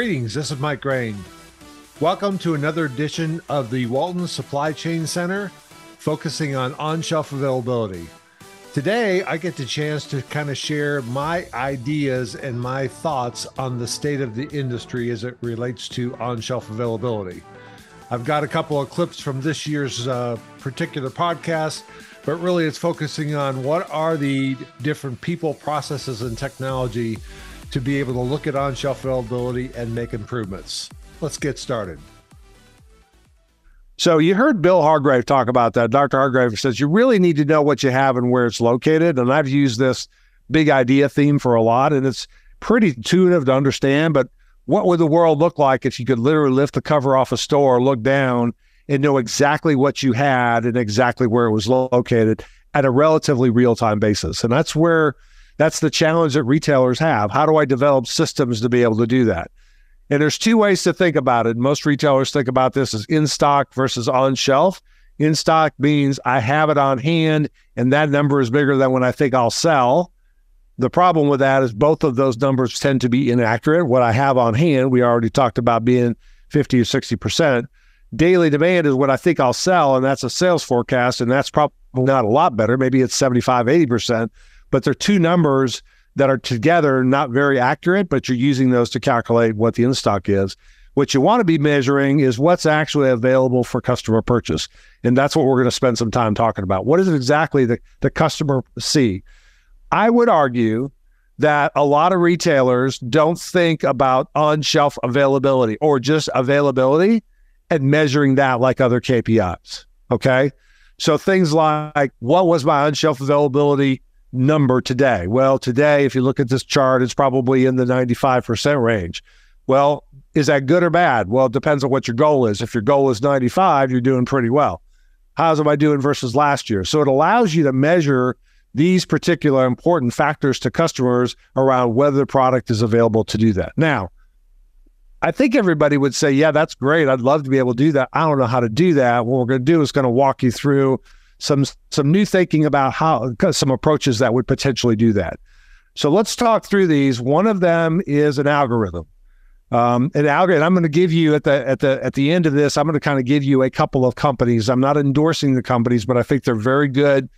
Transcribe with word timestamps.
Greetings, 0.00 0.32
this 0.32 0.50
is 0.50 0.58
Mike 0.58 0.80
Graen. 0.80 1.14
Welcome 2.00 2.38
to 2.38 2.54
another 2.54 2.86
edition 2.86 3.38
of 3.50 3.70
the 3.70 3.84
Walton 3.84 4.26
Supply 4.26 4.72
Chain 4.72 5.06
Center, 5.06 5.52
focusing 5.98 6.56
on 6.56 6.72
on 6.76 7.02
shelf 7.02 7.32
availability. 7.32 8.06
Today, 8.72 9.22
I 9.24 9.36
get 9.36 9.56
the 9.56 9.66
chance 9.66 10.06
to 10.06 10.22
kind 10.22 10.48
of 10.48 10.56
share 10.56 11.02
my 11.02 11.46
ideas 11.52 12.34
and 12.34 12.58
my 12.58 12.88
thoughts 12.88 13.46
on 13.58 13.78
the 13.78 13.86
state 13.86 14.22
of 14.22 14.34
the 14.34 14.48
industry 14.58 15.10
as 15.10 15.22
it 15.22 15.36
relates 15.42 15.86
to 15.90 16.16
on 16.16 16.40
shelf 16.40 16.70
availability. 16.70 17.42
I've 18.10 18.24
got 18.24 18.42
a 18.42 18.48
couple 18.48 18.80
of 18.80 18.88
clips 18.88 19.20
from 19.20 19.42
this 19.42 19.66
year's 19.66 20.08
uh, 20.08 20.38
particular 20.60 21.10
podcast, 21.10 21.82
but 22.24 22.36
really 22.36 22.64
it's 22.64 22.78
focusing 22.78 23.34
on 23.34 23.62
what 23.64 23.90
are 23.90 24.16
the 24.16 24.56
different 24.80 25.20
people, 25.20 25.52
processes, 25.52 26.22
and 26.22 26.38
technology 26.38 27.18
to 27.70 27.80
be 27.80 27.98
able 27.98 28.14
to 28.14 28.20
look 28.20 28.46
at 28.46 28.54
on 28.54 28.74
shelf 28.74 29.04
availability 29.04 29.70
and 29.76 29.94
make 29.94 30.12
improvements. 30.12 30.90
Let's 31.20 31.38
get 31.38 31.58
started. 31.58 31.98
So 34.00 34.16
you 34.16 34.34
heard 34.34 34.62
Bill 34.62 34.80
Hardgrave 34.80 35.26
talk 35.26 35.48
about 35.48 35.74
that. 35.74 35.90
Dr. 35.90 36.16
Hardgrave 36.16 36.58
says 36.58 36.80
you 36.80 36.88
really 36.88 37.18
need 37.18 37.36
to 37.36 37.44
know 37.44 37.60
what 37.60 37.82
you 37.82 37.90
have 37.90 38.16
and 38.16 38.30
where 38.30 38.46
it's 38.46 38.60
located. 38.60 39.18
And 39.18 39.30
I've 39.30 39.48
used 39.48 39.78
this 39.78 40.08
big 40.50 40.70
idea 40.70 41.08
theme 41.08 41.38
for 41.38 41.54
a 41.54 41.62
lot, 41.62 41.92
and 41.92 42.06
it's 42.06 42.26
pretty 42.60 42.88
intuitive 42.88 43.44
to 43.44 43.52
understand. 43.52 44.14
But 44.14 44.28
what 44.64 44.86
would 44.86 45.00
the 45.00 45.06
world 45.06 45.38
look 45.38 45.58
like 45.58 45.84
if 45.84 46.00
you 46.00 46.06
could 46.06 46.18
literally 46.18 46.54
lift 46.54 46.74
the 46.74 46.80
cover 46.80 47.14
off 47.14 47.30
a 47.30 47.36
store, 47.36 47.82
look 47.82 48.00
down, 48.00 48.54
and 48.88 49.02
know 49.02 49.18
exactly 49.18 49.76
what 49.76 50.02
you 50.02 50.14
had 50.14 50.64
and 50.64 50.78
exactly 50.78 51.26
where 51.26 51.44
it 51.44 51.52
was 51.52 51.68
located 51.68 52.42
at 52.72 52.86
a 52.86 52.90
relatively 52.90 53.50
real 53.50 53.76
time 53.76 53.98
basis? 53.98 54.42
And 54.42 54.50
that's 54.50 54.74
where 54.74 55.14
that's 55.60 55.80
the 55.80 55.90
challenge 55.90 56.32
that 56.32 56.44
retailers 56.44 56.98
have. 57.00 57.30
How 57.30 57.44
do 57.44 57.56
I 57.56 57.66
develop 57.66 58.06
systems 58.06 58.62
to 58.62 58.70
be 58.70 58.82
able 58.82 58.96
to 58.96 59.06
do 59.06 59.26
that? 59.26 59.50
And 60.08 60.22
there's 60.22 60.38
two 60.38 60.56
ways 60.56 60.82
to 60.84 60.94
think 60.94 61.16
about 61.16 61.46
it. 61.46 61.58
Most 61.58 61.84
retailers 61.84 62.30
think 62.30 62.48
about 62.48 62.72
this 62.72 62.94
as 62.94 63.04
in 63.10 63.26
stock 63.26 63.74
versus 63.74 64.08
on 64.08 64.36
shelf. 64.36 64.80
In 65.18 65.34
stock 65.34 65.74
means 65.78 66.18
I 66.24 66.40
have 66.40 66.70
it 66.70 66.78
on 66.78 66.96
hand 66.96 67.50
and 67.76 67.92
that 67.92 68.08
number 68.08 68.40
is 68.40 68.48
bigger 68.48 68.74
than 68.74 68.90
what 68.90 69.02
I 69.02 69.12
think 69.12 69.34
I'll 69.34 69.50
sell. 69.50 70.12
The 70.78 70.88
problem 70.88 71.28
with 71.28 71.40
that 71.40 71.62
is 71.62 71.74
both 71.74 72.04
of 72.04 72.16
those 72.16 72.38
numbers 72.38 72.80
tend 72.80 73.02
to 73.02 73.10
be 73.10 73.30
inaccurate. 73.30 73.84
What 73.84 74.00
I 74.00 74.12
have 74.12 74.38
on 74.38 74.54
hand, 74.54 74.90
we 74.90 75.02
already 75.02 75.28
talked 75.28 75.58
about 75.58 75.84
being 75.84 76.16
50 76.48 76.80
or 76.80 76.84
60%. 76.84 77.66
Daily 78.16 78.48
demand 78.48 78.86
is 78.86 78.94
what 78.94 79.10
I 79.10 79.18
think 79.18 79.38
I'll 79.38 79.52
sell, 79.52 79.94
and 79.94 80.02
that's 80.02 80.24
a 80.24 80.30
sales 80.30 80.64
forecast, 80.64 81.20
and 81.20 81.30
that's 81.30 81.50
probably 81.50 81.74
not 81.92 82.24
a 82.24 82.28
lot 82.28 82.56
better. 82.56 82.78
Maybe 82.78 83.02
it's 83.02 83.14
75, 83.14 83.66
80% 83.66 84.30
but 84.70 84.84
they're 84.84 84.94
two 84.94 85.18
numbers 85.18 85.82
that 86.16 86.30
are 86.30 86.38
together 86.38 87.04
not 87.04 87.30
very 87.30 87.58
accurate, 87.58 88.08
but 88.08 88.28
you're 88.28 88.36
using 88.36 88.70
those 88.70 88.90
to 88.90 89.00
calculate 89.00 89.56
what 89.56 89.74
the 89.74 89.84
in 89.84 89.94
stock 89.94 90.28
is. 90.28 90.56
What 90.94 91.14
you 91.14 91.20
want 91.20 91.40
to 91.40 91.44
be 91.44 91.58
measuring 91.58 92.20
is 92.20 92.38
what's 92.38 92.66
actually 92.66 93.10
available 93.10 93.62
for 93.62 93.80
customer 93.80 94.22
purchase. 94.22 94.68
And 95.04 95.16
that's 95.16 95.36
what 95.36 95.46
we're 95.46 95.56
going 95.56 95.64
to 95.66 95.70
spend 95.70 95.98
some 95.98 96.10
time 96.10 96.34
talking 96.34 96.64
about. 96.64 96.84
What 96.84 96.98
is 96.98 97.06
it 97.06 97.14
exactly 97.14 97.64
that 97.66 97.80
the 98.00 98.10
customer 98.10 98.64
see? 98.78 99.22
I 99.92 100.10
would 100.10 100.28
argue 100.28 100.90
that 101.38 101.72
a 101.74 101.84
lot 101.84 102.12
of 102.12 102.20
retailers 102.20 102.98
don't 102.98 103.38
think 103.38 103.82
about 103.82 104.28
on 104.34 104.62
shelf 104.62 104.98
availability 105.02 105.78
or 105.80 105.98
just 106.00 106.28
availability 106.34 107.22
and 107.70 107.84
measuring 107.84 108.34
that 108.34 108.60
like 108.60 108.80
other 108.80 109.00
KPIs. 109.00 109.86
Okay. 110.10 110.50
So 110.98 111.16
things 111.16 111.54
like 111.54 112.12
what 112.18 112.46
was 112.46 112.64
my 112.64 112.82
on 112.84 112.94
shelf 112.94 113.20
availability 113.20 114.02
number 114.32 114.80
today? 114.80 115.26
Well, 115.26 115.58
today, 115.58 116.04
if 116.04 116.14
you 116.14 116.22
look 116.22 116.40
at 116.40 116.48
this 116.48 116.64
chart, 116.64 117.02
it's 117.02 117.14
probably 117.14 117.66
in 117.66 117.76
the 117.76 117.84
95% 117.84 118.82
range. 118.82 119.22
Well, 119.66 120.04
is 120.34 120.46
that 120.46 120.66
good 120.66 120.82
or 120.82 120.90
bad? 120.90 121.28
Well, 121.28 121.46
it 121.46 121.52
depends 121.52 121.84
on 121.84 121.90
what 121.90 122.08
your 122.08 122.14
goal 122.14 122.46
is. 122.46 122.60
If 122.60 122.74
your 122.74 122.82
goal 122.82 123.10
is 123.10 123.22
95, 123.22 123.90
you're 123.90 124.00
doing 124.00 124.24
pretty 124.24 124.50
well. 124.50 124.82
How's 125.34 125.60
am 125.60 125.68
I 125.68 125.76
doing 125.76 126.00
versus 126.00 126.34
last 126.34 126.68
year? 126.68 126.84
So 126.84 127.00
it 127.00 127.08
allows 127.08 127.54
you 127.54 127.62
to 127.64 127.72
measure 127.72 128.36
these 128.74 129.04
particular 129.04 129.66
important 129.66 130.14
factors 130.14 130.58
to 130.60 130.70
customers 130.70 131.34
around 131.56 131.94
whether 131.94 132.18
the 132.18 132.26
product 132.26 132.70
is 132.70 132.82
available 132.82 133.24
to 133.24 133.38
do 133.38 133.52
that. 133.54 133.72
Now, 133.76 134.10
I 135.22 135.32
think 135.32 135.54
everybody 135.54 135.96
would 135.96 136.14
say, 136.14 136.30
yeah, 136.30 136.50
that's 136.50 136.74
great. 136.74 137.08
I'd 137.08 137.20
love 137.20 137.42
to 137.44 137.50
be 137.50 137.58
able 137.58 137.74
to 137.74 137.82
do 137.82 137.92
that. 137.92 138.08
I 138.12 138.26
don't 138.26 138.38
know 138.38 138.46
how 138.46 138.60
to 138.60 138.68
do 138.68 138.94
that. 138.94 139.26
What 139.26 139.38
we're 139.38 139.44
going 139.46 139.64
to 139.64 139.72
do 139.72 139.82
is 139.82 139.92
going 139.92 140.04
to 140.04 140.10
walk 140.10 140.42
you 140.42 140.50
through 140.50 141.00
some 141.40 141.64
some 141.90 142.10
new 142.10 142.24
thinking 142.24 142.64
about 142.64 142.92
how 142.92 143.34
some 143.50 143.70
approaches 143.70 144.18
that 144.18 144.34
would 144.34 144.46
potentially 144.46 144.96
do 144.96 145.12
that. 145.14 145.38
So 145.94 146.10
let's 146.10 146.36
talk 146.36 146.64
through 146.64 146.86
these. 146.86 147.20
One 147.20 147.46
of 147.46 147.60
them 147.60 148.00
is 148.06 148.38
an 148.38 148.46
algorithm. 148.46 149.06
Um, 149.72 150.10
an 150.14 150.26
algorithm. 150.26 150.64
I'm 150.64 150.74
going 150.74 150.82
to 150.82 150.88
give 150.88 151.12
you 151.12 151.34
at 151.34 151.44
the 151.44 151.66
at 151.68 151.80
the 151.80 152.02
at 152.02 152.14
the 152.14 152.32
end 152.32 152.46
of 152.46 152.54
this. 152.54 152.76
I'm 152.76 152.86
going 152.86 152.94
to 152.94 153.00
kind 153.00 153.18
of 153.18 153.24
give 153.24 153.44
you 153.44 153.62
a 153.62 153.70
couple 153.70 154.04
of 154.04 154.16
companies. 154.16 154.68
I'm 154.68 154.80
not 154.80 154.96
endorsing 154.96 155.54
the 155.54 155.62
companies, 155.62 156.04
but 156.04 156.16
I 156.16 156.22
think 156.22 156.44
they're 156.44 156.54
very 156.54 156.88
good 156.88 157.28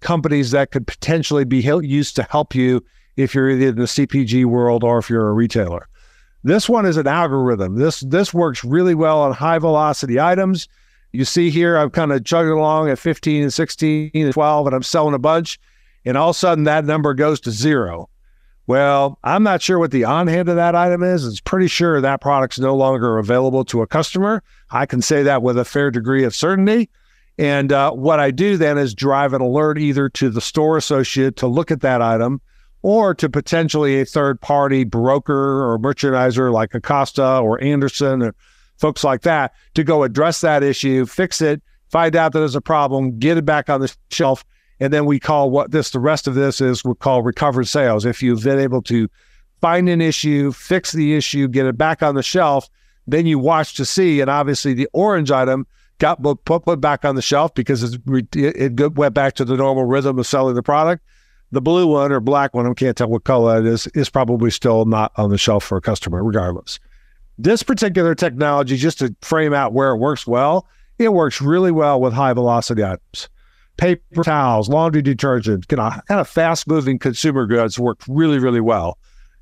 companies 0.00 0.50
that 0.52 0.70
could 0.70 0.86
potentially 0.86 1.44
be 1.44 1.60
used 1.60 2.16
to 2.16 2.22
help 2.24 2.54
you 2.54 2.82
if 3.16 3.34
you're 3.34 3.50
in 3.50 3.76
the 3.76 3.82
CPG 3.82 4.44
world 4.46 4.82
or 4.82 4.98
if 4.98 5.10
you're 5.10 5.28
a 5.28 5.32
retailer. 5.32 5.88
This 6.42 6.68
one 6.68 6.86
is 6.86 6.96
an 6.96 7.06
algorithm. 7.06 7.76
This 7.76 8.00
this 8.00 8.32
works 8.32 8.64
really 8.64 8.94
well 8.94 9.20
on 9.20 9.32
high 9.32 9.58
velocity 9.58 10.18
items. 10.18 10.68
You 11.12 11.24
see 11.24 11.50
here, 11.50 11.76
I'm 11.76 11.90
kind 11.90 12.12
of 12.12 12.24
chugging 12.24 12.52
along 12.52 12.88
at 12.88 12.98
15 12.98 13.42
and 13.42 13.52
16 13.52 14.10
and 14.14 14.32
12, 14.32 14.66
and 14.66 14.76
I'm 14.76 14.82
selling 14.82 15.14
a 15.14 15.18
bunch. 15.18 15.58
And 16.04 16.16
all 16.16 16.30
of 16.30 16.36
a 16.36 16.38
sudden, 16.38 16.64
that 16.64 16.84
number 16.84 17.14
goes 17.14 17.40
to 17.40 17.50
zero. 17.50 18.08
Well, 18.66 19.18
I'm 19.24 19.42
not 19.42 19.62
sure 19.62 19.80
what 19.80 19.90
the 19.90 20.04
on 20.04 20.28
hand 20.28 20.48
of 20.48 20.56
that 20.56 20.76
item 20.76 21.02
is. 21.02 21.26
It's 21.26 21.40
pretty 21.40 21.66
sure 21.66 22.00
that 22.00 22.20
product's 22.20 22.60
no 22.60 22.76
longer 22.76 23.18
available 23.18 23.64
to 23.64 23.82
a 23.82 23.86
customer. 23.86 24.44
I 24.70 24.86
can 24.86 25.02
say 25.02 25.24
that 25.24 25.42
with 25.42 25.58
a 25.58 25.64
fair 25.64 25.90
degree 25.90 26.22
of 26.22 26.36
certainty. 26.36 26.88
And 27.36 27.72
uh, 27.72 27.90
what 27.90 28.20
I 28.20 28.30
do 28.30 28.56
then 28.56 28.78
is 28.78 28.94
drive 28.94 29.32
an 29.32 29.40
alert 29.40 29.78
either 29.78 30.08
to 30.10 30.30
the 30.30 30.40
store 30.40 30.76
associate 30.76 31.36
to 31.36 31.46
look 31.46 31.70
at 31.70 31.80
that 31.80 32.00
item 32.00 32.40
or 32.82 33.14
to 33.14 33.28
potentially 33.28 34.00
a 34.00 34.04
third 34.04 34.40
party 34.40 34.84
broker 34.84 35.68
or 35.68 35.78
merchandiser 35.78 36.52
like 36.52 36.74
Acosta 36.74 37.38
or 37.38 37.62
Anderson 37.62 38.22
or 38.22 38.34
folks 38.80 39.04
like 39.04 39.22
that 39.22 39.52
to 39.74 39.84
go 39.84 40.02
address 40.02 40.40
that 40.40 40.62
issue, 40.62 41.06
fix 41.06 41.40
it, 41.40 41.62
find 41.90 42.16
out 42.16 42.32
that 42.32 42.40
there's 42.40 42.56
a 42.56 42.60
problem, 42.60 43.18
get 43.18 43.36
it 43.36 43.44
back 43.44 43.68
on 43.68 43.80
the 43.80 43.94
shelf. 44.10 44.44
And 44.80 44.92
then 44.92 45.04
we 45.04 45.20
call 45.20 45.50
what 45.50 45.70
this, 45.70 45.90
the 45.90 46.00
rest 46.00 46.26
of 46.26 46.34
this 46.34 46.60
is 46.60 46.82
we 46.82 46.94
call 46.94 47.22
recovered 47.22 47.68
sales. 47.68 48.06
If 48.06 48.22
you've 48.22 48.42
been 48.42 48.58
able 48.58 48.80
to 48.82 49.08
find 49.60 49.88
an 49.90 50.00
issue, 50.00 50.52
fix 50.52 50.92
the 50.92 51.14
issue, 51.14 51.46
get 51.48 51.66
it 51.66 51.76
back 51.76 52.02
on 52.02 52.14
the 52.14 52.22
shelf, 52.22 52.68
then 53.06 53.26
you 53.26 53.38
watch 53.38 53.74
to 53.74 53.84
see. 53.84 54.22
And 54.22 54.30
obviously, 54.30 54.72
the 54.72 54.88
orange 54.94 55.30
item 55.30 55.66
got 55.98 56.22
put, 56.22 56.44
put 56.44 56.80
back 56.80 57.04
on 57.04 57.14
the 57.14 57.22
shelf 57.22 57.52
because 57.52 57.82
it, 57.82 58.00
it 58.34 58.96
went 58.96 59.12
back 59.12 59.34
to 59.34 59.44
the 59.44 59.56
normal 59.56 59.84
rhythm 59.84 60.18
of 60.18 60.26
selling 60.26 60.54
the 60.54 60.62
product. 60.62 61.04
The 61.52 61.60
blue 61.60 61.88
one 61.88 62.12
or 62.12 62.20
black 62.20 62.54
one, 62.54 62.66
I 62.66 62.72
can't 62.72 62.96
tell 62.96 63.08
what 63.08 63.24
color 63.24 63.58
it 63.58 63.66
is, 63.66 63.86
is 63.88 64.08
probably 64.08 64.50
still 64.50 64.86
not 64.86 65.12
on 65.16 65.30
the 65.30 65.36
shelf 65.36 65.64
for 65.64 65.76
a 65.76 65.80
customer, 65.80 66.22
regardless. 66.22 66.78
This 67.42 67.62
particular 67.62 68.14
technology, 68.14 68.76
just 68.76 68.98
to 68.98 69.16
frame 69.22 69.54
out 69.54 69.72
where 69.72 69.92
it 69.92 69.96
works 69.96 70.26
well, 70.26 70.68
it 70.98 71.14
works 71.14 71.40
really 71.40 71.72
well 71.72 71.98
with 71.98 72.12
high 72.12 72.34
velocity 72.34 72.84
items. 72.84 73.30
Paper 73.78 74.22
towels, 74.22 74.68
laundry 74.68 75.00
detergent, 75.00 75.66
kind 75.68 76.02
of, 76.10 76.28
fast 76.28 76.68
moving 76.68 76.98
consumer 76.98 77.46
goods 77.46 77.78
work 77.78 78.02
really, 78.06 78.38
really 78.38 78.60
well. 78.60 78.98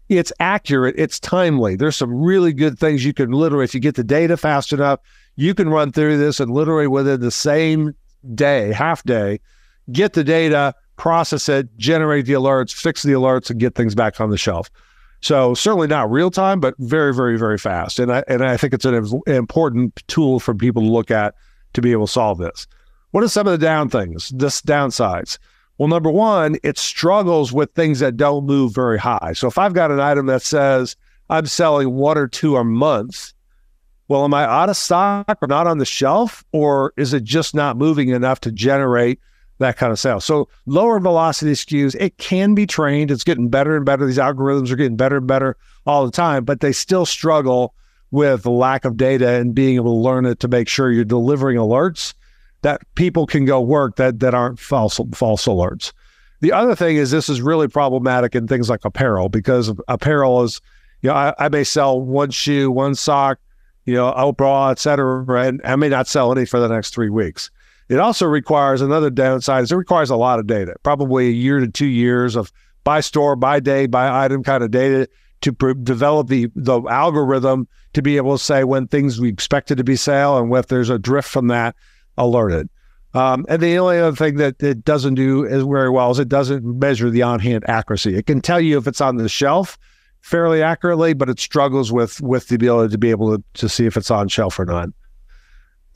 It's 0.08 0.32
accurate, 0.38 0.94
it's 0.96 1.18
timely. 1.18 1.74
There's 1.74 1.96
some 1.96 2.14
really 2.14 2.52
good 2.52 2.78
things 2.78 3.04
you 3.04 3.12
can 3.12 3.32
literally, 3.32 3.64
if 3.64 3.74
you 3.74 3.80
get 3.80 3.96
the 3.96 4.04
data 4.04 4.36
fast 4.36 4.72
enough, 4.72 5.00
you 5.34 5.52
can 5.52 5.68
run 5.68 5.90
through 5.90 6.18
this 6.18 6.38
and 6.38 6.52
literally 6.52 6.86
within 6.86 7.20
the 7.20 7.32
same 7.32 7.96
day, 8.36 8.72
half 8.72 9.02
day, 9.02 9.40
get 9.90 10.12
the 10.12 10.22
data, 10.22 10.72
process 10.98 11.48
it, 11.48 11.76
generate 11.76 12.26
the 12.26 12.34
alerts, 12.34 12.72
fix 12.72 13.02
the 13.02 13.12
alerts, 13.12 13.50
and 13.50 13.58
get 13.58 13.74
things 13.74 13.96
back 13.96 14.20
on 14.20 14.30
the 14.30 14.38
shelf. 14.38 14.70
So 15.20 15.54
certainly 15.54 15.88
not 15.88 16.10
real 16.10 16.30
time, 16.30 16.60
but 16.60 16.74
very, 16.78 17.12
very, 17.12 17.38
very 17.38 17.58
fast. 17.58 17.98
And 17.98 18.12
I 18.12 18.24
and 18.28 18.44
I 18.44 18.56
think 18.56 18.72
it's 18.72 18.84
an 18.84 19.22
important 19.26 20.02
tool 20.06 20.38
for 20.40 20.54
people 20.54 20.82
to 20.82 20.88
look 20.88 21.10
at 21.10 21.34
to 21.72 21.82
be 21.82 21.92
able 21.92 22.06
to 22.06 22.12
solve 22.12 22.38
this. 22.38 22.66
What 23.10 23.24
are 23.24 23.28
some 23.28 23.46
of 23.46 23.52
the 23.52 23.64
down 23.64 23.88
things? 23.88 24.28
This 24.30 24.60
downsides. 24.60 25.38
Well, 25.78 25.88
number 25.88 26.10
one, 26.10 26.56
it 26.62 26.76
struggles 26.76 27.52
with 27.52 27.72
things 27.72 28.00
that 28.00 28.16
don't 28.16 28.44
move 28.44 28.74
very 28.74 28.98
high. 28.98 29.32
So 29.34 29.46
if 29.46 29.58
I've 29.58 29.74
got 29.74 29.90
an 29.90 30.00
item 30.00 30.26
that 30.26 30.42
says 30.42 30.96
I'm 31.30 31.46
selling 31.46 31.94
one 31.94 32.18
or 32.18 32.26
two 32.26 32.56
a 32.56 32.64
month, 32.64 33.32
well, 34.08 34.24
am 34.24 34.34
I 34.34 34.44
out 34.44 34.70
of 34.70 34.76
stock 34.76 35.38
or 35.40 35.48
not 35.48 35.66
on 35.66 35.78
the 35.78 35.84
shelf, 35.84 36.44
or 36.52 36.92
is 36.96 37.12
it 37.12 37.24
just 37.24 37.54
not 37.54 37.76
moving 37.76 38.08
enough 38.08 38.40
to 38.40 38.52
generate 38.52 39.20
that 39.58 39.76
kind 39.76 39.92
of 39.92 39.98
sale. 39.98 40.20
So 40.20 40.48
lower 40.66 41.00
velocity 41.00 41.52
SKUs, 41.52 41.96
it 41.98 42.16
can 42.18 42.54
be 42.54 42.66
trained. 42.66 43.10
It's 43.10 43.24
getting 43.24 43.48
better 43.48 43.76
and 43.76 43.84
better. 43.84 44.06
These 44.06 44.18
algorithms 44.18 44.70
are 44.70 44.76
getting 44.76 44.96
better 44.96 45.18
and 45.18 45.26
better 45.26 45.56
all 45.86 46.04
the 46.04 46.12
time, 46.12 46.44
but 46.44 46.60
they 46.60 46.72
still 46.72 47.06
struggle 47.06 47.74
with 48.10 48.42
the 48.42 48.50
lack 48.50 48.84
of 48.84 48.96
data 48.96 49.28
and 49.28 49.54
being 49.54 49.76
able 49.76 49.94
to 49.94 50.00
learn 50.00 50.26
it 50.26 50.40
to 50.40 50.48
make 50.48 50.68
sure 50.68 50.90
you're 50.90 51.04
delivering 51.04 51.56
alerts 51.56 52.14
that 52.62 52.80
people 52.94 53.26
can 53.26 53.44
go 53.44 53.60
work 53.60 53.96
that 53.96 54.20
that 54.20 54.34
aren't 54.34 54.58
false 54.58 55.00
false 55.12 55.46
alerts. 55.46 55.92
The 56.40 56.52
other 56.52 56.74
thing 56.74 56.96
is 56.96 57.10
this 57.10 57.28
is 57.28 57.42
really 57.42 57.68
problematic 57.68 58.34
in 58.34 58.46
things 58.46 58.70
like 58.70 58.84
apparel 58.84 59.28
because 59.28 59.72
apparel 59.88 60.42
is 60.42 60.60
you 61.02 61.08
know, 61.10 61.14
I, 61.14 61.34
I 61.38 61.48
may 61.48 61.64
sell 61.64 62.00
one 62.00 62.30
shoe, 62.30 62.70
one 62.70 62.94
sock, 62.94 63.38
you 63.84 63.94
know, 63.94 64.12
a 64.12 64.32
bra, 64.32 64.70
et 64.70 64.78
cetera, 64.78 65.24
and 65.46 65.60
I 65.64 65.76
may 65.76 65.88
not 65.88 66.08
sell 66.08 66.32
any 66.32 66.44
for 66.44 66.60
the 66.60 66.68
next 66.68 66.92
three 66.92 67.08
weeks. 67.08 67.50
It 67.88 67.98
also 67.98 68.26
requires 68.26 68.80
another 68.80 69.10
downside 69.10 69.64
is 69.64 69.72
it 69.72 69.76
requires 69.76 70.10
a 70.10 70.16
lot 70.16 70.38
of 70.38 70.46
data, 70.46 70.74
probably 70.82 71.28
a 71.28 71.32
year 71.32 71.60
to 71.60 71.68
two 71.68 71.86
years 71.86 72.36
of 72.36 72.52
by 72.84 73.00
store, 73.00 73.36
by 73.36 73.60
day, 73.60 73.86
by 73.86 74.24
item 74.24 74.42
kind 74.42 74.62
of 74.62 74.70
data 74.70 75.08
to 75.40 75.52
pr- 75.52 75.72
develop 75.72 76.28
the 76.28 76.48
the 76.54 76.80
algorithm 76.88 77.66
to 77.94 78.02
be 78.02 78.16
able 78.16 78.36
to 78.36 78.42
say 78.42 78.64
when 78.64 78.86
things 78.86 79.20
we 79.20 79.28
expected 79.28 79.78
to 79.78 79.84
be 79.84 79.96
sale 79.96 80.38
and 80.38 80.54
if 80.54 80.66
there's 80.66 80.90
a 80.90 80.98
drift 80.98 81.28
from 81.28 81.48
that, 81.48 81.74
alerted. 82.16 82.68
Um, 83.14 83.46
and 83.48 83.62
the 83.62 83.78
only 83.78 83.98
other 83.98 84.14
thing 84.14 84.36
that 84.36 84.62
it 84.62 84.84
doesn't 84.84 85.14
do 85.14 85.46
as 85.46 85.62
very 85.62 85.88
well 85.88 86.10
is 86.10 86.18
it 86.18 86.28
doesn't 86.28 86.62
measure 86.62 87.08
the 87.08 87.22
on-hand 87.22 87.64
accuracy. 87.66 88.14
It 88.14 88.26
can 88.26 88.42
tell 88.42 88.60
you 88.60 88.76
if 88.76 88.86
it's 88.86 89.00
on 89.00 89.16
the 89.16 89.30
shelf 89.30 89.78
fairly 90.20 90.62
accurately, 90.62 91.14
but 91.14 91.30
it 91.30 91.40
struggles 91.40 91.90
with 91.90 92.20
with 92.20 92.48
the 92.48 92.56
ability 92.56 92.92
to 92.92 92.98
be 92.98 93.10
able 93.10 93.36
to, 93.36 93.42
to 93.54 93.68
see 93.68 93.86
if 93.86 93.96
it's 93.96 94.10
on 94.10 94.28
shelf 94.28 94.58
or 94.58 94.66
not. 94.66 94.90